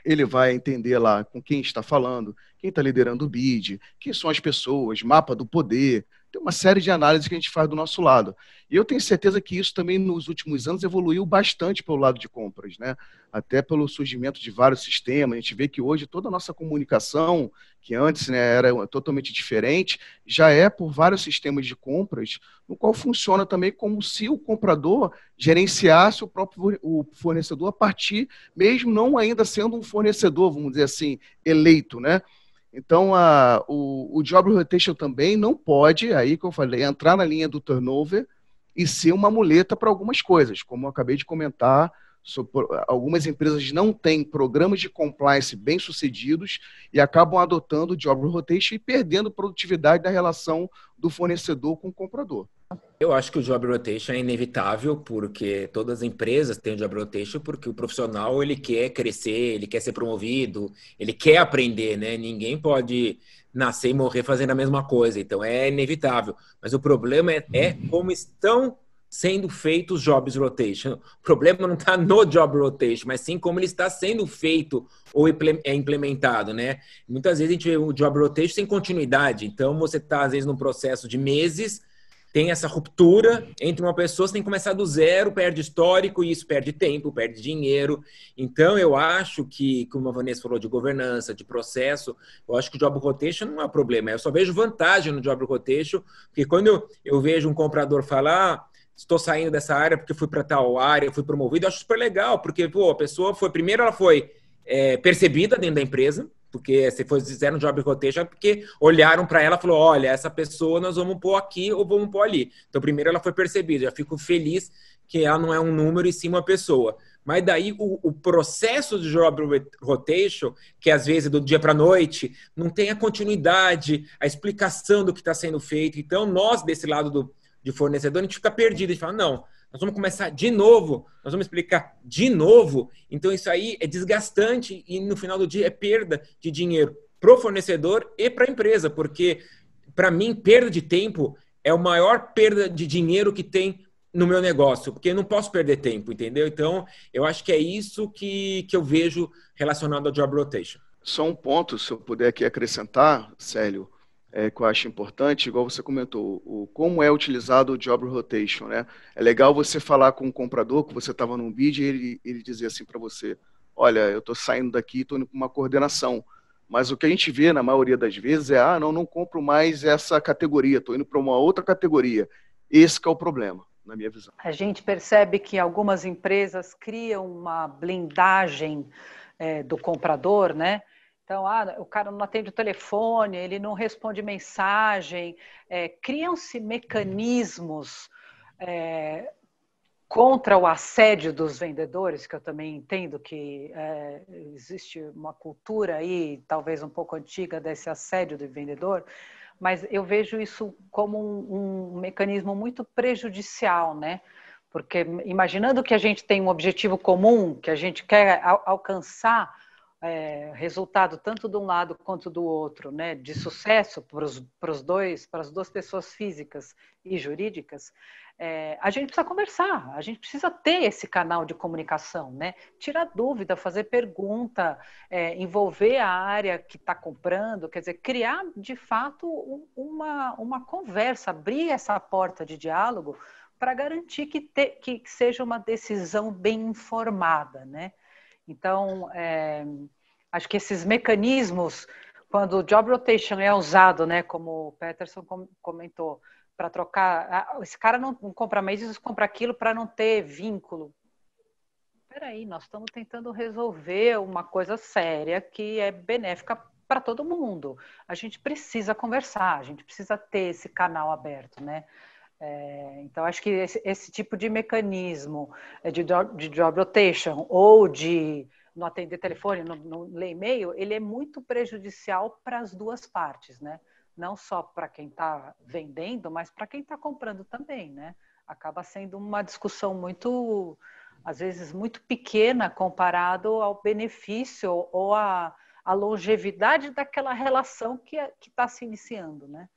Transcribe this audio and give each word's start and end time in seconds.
ele 0.04 0.24
vai 0.24 0.54
entender 0.54 0.96
lá 1.00 1.24
com 1.24 1.42
quem 1.42 1.60
está 1.60 1.82
falando, 1.82 2.36
quem 2.56 2.68
está 2.68 2.80
liderando 2.80 3.24
o 3.24 3.28
bid, 3.28 3.80
quem 3.98 4.12
são 4.12 4.30
as 4.30 4.38
pessoas, 4.38 5.02
mapa 5.02 5.34
do 5.34 5.44
poder, 5.44 6.06
tem 6.30 6.40
uma 6.40 6.52
série 6.52 6.80
de 6.80 6.90
análises 6.90 7.28
que 7.28 7.34
a 7.34 7.38
gente 7.38 7.50
faz 7.50 7.68
do 7.68 7.76
nosso 7.76 8.02
lado. 8.02 8.34
E 8.68 8.74
eu 8.74 8.84
tenho 8.84 9.00
certeza 9.00 9.40
que 9.40 9.56
isso 9.56 9.72
também 9.72 9.98
nos 9.98 10.26
últimos 10.28 10.66
anos 10.66 10.82
evoluiu 10.82 11.24
bastante 11.24 11.82
pelo 11.82 11.98
lado 11.98 12.18
de 12.18 12.28
compras, 12.28 12.76
né? 12.78 12.96
Até 13.32 13.62
pelo 13.62 13.88
surgimento 13.88 14.40
de 14.40 14.50
vários 14.50 14.82
sistemas. 14.82 15.36
A 15.36 15.40
gente 15.40 15.54
vê 15.54 15.68
que 15.68 15.80
hoje 15.80 16.06
toda 16.06 16.28
a 16.28 16.30
nossa 16.30 16.52
comunicação, 16.52 17.50
que 17.80 17.94
antes 17.94 18.28
né, 18.28 18.38
era 18.38 18.86
totalmente 18.88 19.32
diferente, 19.32 20.00
já 20.26 20.50
é 20.50 20.68
por 20.68 20.90
vários 20.90 21.22
sistemas 21.22 21.64
de 21.64 21.76
compras, 21.76 22.40
no 22.68 22.74
qual 22.74 22.92
funciona 22.92 23.46
também 23.46 23.70
como 23.70 24.02
se 24.02 24.28
o 24.28 24.36
comprador 24.36 25.12
gerenciasse 25.36 26.24
o 26.24 26.28
próprio 26.28 26.78
o 26.82 27.04
fornecedor 27.12 27.68
a 27.68 27.72
partir, 27.72 28.28
mesmo 28.56 28.90
não 28.90 29.16
ainda 29.16 29.44
sendo 29.44 29.76
um 29.76 29.82
fornecedor, 29.82 30.52
vamos 30.52 30.70
dizer 30.72 30.84
assim, 30.84 31.18
eleito, 31.44 32.00
né? 32.00 32.20
Então, 32.76 33.14
a, 33.14 33.64
o, 33.66 34.18
o 34.18 34.22
job 34.22 34.52
rotation 34.52 34.94
também 34.94 35.34
não 35.34 35.56
pode, 35.56 36.12
aí 36.12 36.36
que 36.36 36.44
eu 36.44 36.52
falei, 36.52 36.84
entrar 36.84 37.16
na 37.16 37.24
linha 37.24 37.48
do 37.48 37.58
turnover 37.58 38.28
e 38.76 38.86
ser 38.86 39.12
uma 39.12 39.30
muleta 39.30 39.74
para 39.74 39.88
algumas 39.88 40.20
coisas, 40.20 40.62
como 40.62 40.84
eu 40.84 40.90
acabei 40.90 41.16
de 41.16 41.24
comentar, 41.24 41.90
algumas 42.88 43.26
empresas 43.26 43.70
não 43.72 43.92
têm 43.92 44.24
programas 44.24 44.80
de 44.80 44.88
compliance 44.88 45.54
bem 45.54 45.78
sucedidos 45.78 46.58
e 46.92 47.00
acabam 47.00 47.38
adotando 47.38 47.94
o 47.94 47.96
job 47.96 48.26
rotation 48.26 48.74
e 48.74 48.78
perdendo 48.78 49.30
produtividade 49.30 50.02
da 50.02 50.10
relação 50.10 50.68
do 50.98 51.08
fornecedor 51.08 51.76
com 51.76 51.88
o 51.88 51.92
comprador. 51.92 52.48
Eu 52.98 53.12
acho 53.12 53.30
que 53.30 53.38
o 53.38 53.42
job 53.42 53.66
rotation 53.66 54.12
é 54.12 54.18
inevitável, 54.18 54.96
porque 54.96 55.68
todas 55.72 55.98
as 55.98 56.02
empresas 56.02 56.56
têm 56.56 56.72
o 56.72 56.76
job 56.76 56.94
rotation, 56.96 57.38
porque 57.38 57.68
o 57.68 57.74
profissional 57.74 58.42
ele 58.42 58.56
quer 58.56 58.90
crescer, 58.90 59.54
ele 59.54 59.66
quer 59.66 59.80
ser 59.80 59.92
promovido, 59.92 60.72
ele 60.98 61.12
quer 61.12 61.36
aprender, 61.36 61.96
né? 61.96 62.16
Ninguém 62.16 62.58
pode 62.58 63.18
nascer 63.52 63.90
e 63.90 63.94
morrer 63.94 64.22
fazendo 64.22 64.50
a 64.50 64.54
mesma 64.54 64.82
coisa, 64.84 65.20
então 65.20 65.44
é 65.44 65.68
inevitável. 65.68 66.34
Mas 66.60 66.72
o 66.72 66.80
problema 66.80 67.32
é, 67.32 67.46
é 67.52 67.72
como 67.90 68.10
estão 68.10 68.76
sendo 69.16 69.48
feitos 69.48 70.02
jobs 70.02 70.36
rotation. 70.36 70.92
O 70.92 71.22
problema 71.22 71.66
não 71.66 71.72
está 71.72 71.96
no 71.96 72.22
job 72.26 72.58
rotation, 72.58 73.06
mas 73.06 73.22
sim 73.22 73.38
como 73.38 73.58
ele 73.58 73.64
está 73.64 73.88
sendo 73.88 74.26
feito 74.26 74.86
ou 75.10 75.26
é 75.26 75.74
implementado, 75.74 76.52
né? 76.52 76.80
Muitas 77.08 77.38
vezes 77.38 77.50
a 77.50 77.52
gente 77.54 77.68
vê 77.70 77.78
o 77.78 77.94
job 77.94 78.18
rotation 78.18 78.54
sem 78.54 78.66
continuidade, 78.66 79.46
então 79.46 79.78
você 79.78 79.96
está 79.96 80.24
às 80.24 80.32
vezes 80.32 80.44
num 80.44 80.54
processo 80.54 81.08
de 81.08 81.16
meses 81.16 81.80
tem 82.30 82.50
essa 82.50 82.68
ruptura 82.68 83.48
entre 83.58 83.82
uma 83.82 83.94
pessoa, 83.94 84.28
você 84.28 84.34
tem 84.34 84.42
que 84.42 84.44
começar 84.44 84.74
do 84.74 84.84
zero, 84.84 85.32
perde 85.32 85.62
histórico, 85.62 86.22
e 86.22 86.30
isso 86.30 86.46
perde 86.46 86.70
tempo, 86.70 87.10
perde 87.10 87.40
dinheiro. 87.40 88.04
Então, 88.36 88.76
eu 88.76 88.94
acho 88.94 89.46
que, 89.46 89.86
como 89.86 90.10
a 90.10 90.12
Vanessa 90.12 90.42
falou 90.42 90.58
de 90.58 90.68
governança, 90.68 91.32
de 91.32 91.42
processo, 91.42 92.14
eu 92.46 92.54
acho 92.54 92.70
que 92.70 92.76
o 92.76 92.78
job 92.78 92.98
rotation 92.98 93.46
não 93.46 93.62
é 93.62 93.68
problema. 93.68 94.10
Eu 94.10 94.18
só 94.18 94.30
vejo 94.30 94.52
vantagem 94.52 95.14
no 95.14 95.22
job 95.22 95.46
rotation, 95.46 96.02
porque 96.26 96.44
quando 96.44 96.66
eu, 96.66 96.86
eu 97.02 97.22
vejo 97.22 97.48
um 97.48 97.54
comprador 97.54 98.02
falar, 98.02 98.52
ah, 98.52 98.75
estou 98.96 99.18
saindo 99.18 99.50
dessa 99.50 99.74
área 99.74 99.98
porque 99.98 100.14
fui 100.14 100.26
para 100.26 100.42
tal 100.42 100.78
área, 100.78 101.12
fui 101.12 101.22
promovido, 101.22 101.66
eu 101.66 101.68
acho 101.68 101.80
super 101.80 101.98
legal, 101.98 102.38
porque 102.40 102.68
pô, 102.68 102.90
a 102.90 102.96
pessoa 102.96 103.34
foi, 103.34 103.50
primeiro 103.50 103.82
ela 103.82 103.92
foi 103.92 104.30
é, 104.64 104.96
percebida 104.96 105.56
dentro 105.56 105.76
da 105.76 105.82
empresa, 105.82 106.28
porque 106.50 106.90
se 106.90 107.04
for 107.04 107.20
fizeram 107.20 107.58
job 107.58 107.80
rotation, 107.82 108.24
porque 108.24 108.64
olharam 108.80 109.26
para 109.26 109.42
ela 109.42 109.56
e 109.56 109.60
falou: 109.60 109.78
olha, 109.78 110.08
essa 110.08 110.30
pessoa 110.30 110.80
nós 110.80 110.96
vamos 110.96 111.18
pôr 111.20 111.34
aqui 111.34 111.72
ou 111.72 111.86
vamos 111.86 112.08
pôr 112.08 112.22
ali. 112.22 112.50
Então, 112.68 112.80
primeiro 112.80 113.10
ela 113.10 113.20
foi 113.20 113.32
percebida. 113.32 113.84
Já 113.84 113.92
fico 113.92 114.16
feliz 114.16 114.72
que 115.06 115.24
ela 115.24 115.38
não 115.38 115.52
é 115.52 115.60
um 115.60 115.72
número 115.72 116.08
e 116.08 116.12
sim 116.12 116.28
uma 116.28 116.42
pessoa. 116.42 116.96
Mas 117.24 117.44
daí 117.44 117.72
o, 117.78 117.98
o 118.02 118.12
processo 118.12 118.98
de 118.98 119.10
job 119.10 119.62
rotation, 119.82 120.54
que 120.80 120.90
às 120.90 121.04
vezes 121.06 121.26
é 121.26 121.30
do 121.30 121.40
dia 121.40 121.58
para 121.58 121.72
a 121.72 121.74
noite, 121.74 122.32
não 122.54 122.70
tem 122.70 122.88
a 122.88 122.96
continuidade, 122.96 124.06
a 124.18 124.26
explicação 124.26 125.04
do 125.04 125.12
que 125.12 125.20
está 125.20 125.34
sendo 125.34 125.60
feito. 125.60 125.98
Então, 125.98 126.24
nós, 126.24 126.62
desse 126.62 126.86
lado 126.86 127.10
do, 127.10 127.34
de 127.66 127.72
fornecedor, 127.72 128.20
a 128.20 128.22
gente 128.22 128.36
fica 128.36 128.48
perdido. 128.48 128.90
A 128.90 128.92
gente 128.92 129.00
fala, 129.00 129.12
não, 129.12 129.44
nós 129.72 129.80
vamos 129.80 129.92
começar 129.92 130.30
de 130.30 130.52
novo, 130.52 131.04
nós 131.24 131.32
vamos 131.32 131.46
explicar 131.46 131.98
de 132.04 132.30
novo. 132.30 132.92
Então, 133.10 133.32
isso 133.32 133.50
aí 133.50 133.76
é 133.80 133.88
desgastante 133.88 134.84
e 134.86 135.00
no 135.00 135.16
final 135.16 135.36
do 135.36 135.48
dia 135.48 135.66
é 135.66 135.70
perda 135.70 136.22
de 136.38 136.52
dinheiro 136.52 136.96
para 137.18 137.34
o 137.34 137.38
fornecedor 137.38 138.08
e 138.16 138.30
para 138.30 138.44
a 138.44 138.50
empresa, 138.52 138.88
porque 138.88 139.40
para 139.96 140.12
mim, 140.12 140.32
perda 140.32 140.70
de 140.70 140.80
tempo 140.80 141.36
é 141.64 141.70
a 141.70 141.76
maior 141.76 142.32
perda 142.34 142.68
de 142.68 142.86
dinheiro 142.86 143.32
que 143.32 143.42
tem 143.42 143.84
no 144.14 144.28
meu 144.28 144.40
negócio, 144.40 144.92
porque 144.92 145.08
eu 145.08 145.14
não 145.16 145.24
posso 145.24 145.50
perder 145.50 145.78
tempo, 145.78 146.12
entendeu? 146.12 146.46
Então, 146.46 146.86
eu 147.12 147.24
acho 147.24 147.42
que 147.42 147.50
é 147.50 147.58
isso 147.58 148.08
que, 148.08 148.62
que 148.70 148.76
eu 148.76 148.82
vejo 148.84 149.28
relacionado 149.56 150.06
ao 150.06 150.12
job 150.12 150.36
rotation. 150.36 150.78
Só 151.02 151.24
um 151.24 151.34
ponto, 151.34 151.76
se 151.80 151.90
eu 151.90 151.98
puder 151.98 152.28
aqui 152.28 152.44
acrescentar, 152.44 153.32
Célio, 153.36 153.90
é, 154.32 154.50
que 154.50 154.60
eu 154.60 154.66
acho 154.66 154.88
importante, 154.88 155.48
igual 155.48 155.68
você 155.68 155.82
comentou, 155.82 156.42
o, 156.44 156.68
como 156.74 157.02
é 157.02 157.10
utilizado 157.10 157.72
o 157.72 157.78
job 157.78 158.06
rotation, 158.06 158.66
né? 158.66 158.86
É 159.14 159.22
legal 159.22 159.54
você 159.54 159.80
falar 159.80 160.12
com 160.12 160.28
o 160.28 160.32
comprador 160.32 160.84
que 160.84 160.94
você 160.94 161.10
estava 161.10 161.36
num 161.36 161.52
bid 161.52 161.82
e 161.82 161.86
ele, 161.86 162.20
ele 162.24 162.42
dizer 162.42 162.66
assim 162.66 162.84
para 162.84 162.98
você, 162.98 163.38
olha, 163.74 164.00
eu 164.00 164.18
estou 164.18 164.34
saindo 164.34 164.72
daqui, 164.72 165.00
estou 165.00 165.16
indo 165.18 165.26
para 165.26 165.36
uma 165.36 165.48
coordenação. 165.48 166.24
Mas 166.68 166.90
o 166.90 166.96
que 166.96 167.06
a 167.06 167.08
gente 167.08 167.30
vê 167.30 167.52
na 167.52 167.62
maioria 167.62 167.96
das 167.96 168.16
vezes 168.16 168.50
é, 168.50 168.58
ah, 168.58 168.80
não, 168.80 168.90
não 168.90 169.06
compro 169.06 169.40
mais 169.40 169.84
essa 169.84 170.20
categoria, 170.20 170.78
estou 170.78 170.94
indo 170.94 171.06
para 171.06 171.18
uma 171.18 171.36
outra 171.36 171.64
categoria. 171.64 172.28
Esse 172.70 173.00
é 173.04 173.08
o 173.08 173.14
problema, 173.14 173.64
na 173.84 173.94
minha 173.94 174.10
visão. 174.10 174.34
A 174.38 174.50
gente 174.50 174.82
percebe 174.82 175.38
que 175.38 175.58
algumas 175.58 176.04
empresas 176.04 176.74
criam 176.74 177.24
uma 177.24 177.68
blindagem 177.68 178.86
é, 179.38 179.62
do 179.62 179.78
comprador, 179.78 180.52
né? 180.52 180.82
Então, 181.26 181.44
ah, 181.44 181.74
o 181.78 181.84
cara 181.84 182.12
não 182.12 182.22
atende 182.22 182.50
o 182.50 182.52
telefone, 182.52 183.36
ele 183.36 183.58
não 183.58 183.72
responde 183.72 184.22
mensagem. 184.22 185.36
É, 185.68 185.88
Criam-se 185.88 186.60
mecanismos 186.60 188.08
é, 188.60 189.32
contra 190.06 190.56
o 190.56 190.68
assédio 190.68 191.32
dos 191.32 191.58
vendedores, 191.58 192.28
que 192.28 192.36
eu 192.36 192.40
também 192.40 192.76
entendo 192.76 193.18
que 193.18 193.72
é, 193.74 194.22
existe 194.54 195.00
uma 195.16 195.32
cultura 195.32 195.96
aí, 195.96 196.44
talvez 196.46 196.80
um 196.80 196.88
pouco 196.88 197.16
antiga, 197.16 197.60
desse 197.60 197.90
assédio 197.90 198.38
do 198.38 198.46
vendedor, 198.46 199.04
mas 199.58 199.84
eu 199.90 200.04
vejo 200.04 200.40
isso 200.40 200.72
como 200.92 201.18
um, 201.18 201.96
um 201.96 201.98
mecanismo 201.98 202.54
muito 202.54 202.84
prejudicial, 202.84 203.96
né? 203.96 204.20
Porque 204.70 205.00
imaginando 205.24 205.82
que 205.82 205.94
a 205.94 205.98
gente 205.98 206.22
tem 206.22 206.40
um 206.40 206.48
objetivo 206.48 206.96
comum, 206.96 207.52
que 207.52 207.70
a 207.70 207.74
gente 207.74 208.04
quer 208.04 208.40
alcançar 208.64 209.65
é, 210.06 210.52
resultado 210.54 211.18
tanto 211.18 211.48
de 211.48 211.56
um 211.56 211.64
lado 211.64 211.96
quanto 211.96 212.30
do 212.30 212.44
outro, 212.44 212.90
né, 212.90 213.14
de 213.14 213.34
sucesso 213.34 214.02
para 214.02 214.24
os 214.70 214.82
dois, 214.82 215.26
para 215.26 215.40
as 215.40 215.50
duas 215.50 215.68
pessoas 215.68 216.14
físicas 216.14 216.74
e 217.04 217.18
jurídicas, 217.18 217.92
é, 218.38 218.78
a 218.82 218.90
gente 218.90 219.06
precisa 219.06 219.26
conversar, 219.26 219.94
a 219.94 220.00
gente 220.02 220.18
precisa 220.18 220.50
ter 220.50 220.84
esse 220.84 221.08
canal 221.08 221.46
de 221.46 221.54
comunicação, 221.54 222.30
né? 222.32 222.54
Tirar 222.78 223.06
dúvida, 223.14 223.56
fazer 223.56 223.84
pergunta, 223.84 224.78
é, 225.08 225.34
envolver 225.36 225.96
a 225.96 226.10
área 226.10 226.58
que 226.58 226.76
está 226.76 226.94
comprando, 226.94 227.68
quer 227.68 227.80
dizer, 227.80 227.94
criar 227.94 228.44
de 228.54 228.76
fato 228.76 229.26
uma, 229.74 230.34
uma 230.34 230.64
conversa, 230.66 231.30
abrir 231.30 231.70
essa 231.70 231.98
porta 231.98 232.44
de 232.44 232.58
diálogo 232.58 233.18
para 233.58 233.72
garantir 233.72 234.26
que, 234.26 234.42
te, 234.42 234.66
que 234.82 235.02
seja 235.06 235.42
uma 235.42 235.58
decisão 235.58 236.30
bem 236.30 236.60
informada, 236.60 237.64
né? 237.64 237.92
Então, 238.46 239.10
é, 239.12 239.64
acho 240.36 240.48
que 240.48 240.58
esses 240.58 240.84
mecanismos, 240.84 241.86
quando 242.30 242.58
o 242.58 242.62
job 242.62 242.90
rotation 242.90 243.40
é 243.40 243.52
usado, 243.54 244.06
né, 244.06 244.22
como 244.22 244.68
o 244.68 244.72
Peterson 244.72 245.24
comentou, 245.62 246.20
para 246.56 246.68
trocar, 246.68 247.56
esse 247.62 247.78
cara 247.78 247.98
não, 247.98 248.14
compra 248.14 248.60
mais 248.60 248.82
isso, 248.82 249.00
compra 249.00 249.24
aquilo 249.24 249.54
para 249.54 249.72
não 249.72 249.86
ter 249.86 250.22
vínculo. 250.22 250.94
Peraí, 252.08 252.46
nós 252.46 252.64
estamos 252.64 252.90
tentando 252.92 253.30
resolver 253.30 254.18
uma 254.20 254.42
coisa 254.44 254.76
séria 254.76 255.40
que 255.40 255.80
é 255.80 255.90
benéfica 255.90 256.56
para 256.86 257.00
todo 257.00 257.24
mundo. 257.24 257.76
A 258.06 258.14
gente 258.14 258.38
precisa 258.38 258.94
conversar, 258.94 259.58
a 259.58 259.62
gente 259.62 259.84
precisa 259.84 260.16
ter 260.16 260.50
esse 260.50 260.68
canal 260.68 261.10
aberto, 261.10 261.62
né? 261.62 261.84
É, 262.38 263.00
então, 263.02 263.24
acho 263.24 263.40
que 263.40 263.48
esse, 263.48 263.80
esse, 263.84 264.10
tipo 264.12 264.36
de 264.36 264.48
mecanismo 264.50 265.50
é, 265.82 265.90
de, 265.90 266.04
de 266.34 266.48
job 266.50 266.78
rotation 266.78 267.46
ou 267.48 267.88
de 267.88 268.46
não 268.76 268.86
atender 268.86 269.18
telefone, 269.18 269.64
não, 269.64 269.76
não 269.76 270.02
ler 270.02 270.30
e-mail, 270.30 270.72
ele 270.74 270.94
é 270.94 271.00
muito 271.00 271.40
prejudicial 271.40 272.38
para 272.44 272.58
as 272.58 272.74
duas 272.74 273.06
partes, 273.06 273.58
né? 273.58 273.80
Não 274.16 274.36
só 274.36 274.62
para 274.62 274.88
quem 274.88 275.08
está 275.08 275.54
vendendo, 275.64 276.30
mas 276.30 276.50
para 276.50 276.66
quem 276.66 276.80
está 276.80 276.96
comprando 276.96 277.44
também, 277.44 277.90
né? 277.90 278.14
Acaba 278.46 278.82
sendo 278.82 279.16
uma 279.16 279.42
discussão 279.42 279.94
muito, 279.94 280.78
às 281.24 281.38
vezes, 281.38 281.72
muito 281.72 282.02
pequena 282.02 282.70
comparado 282.70 283.48
ao 283.62 283.80
benefício 283.82 284.88
ou 284.92 285.14
à, 285.14 285.54
à 285.84 285.92
longevidade 285.92 286.90
daquela 286.90 287.32
relação 287.32 287.96
que 287.96 288.18
é, 288.18 288.32
está 288.40 288.68
se 288.68 288.84
iniciando, 288.84 289.48
né? 289.48 289.68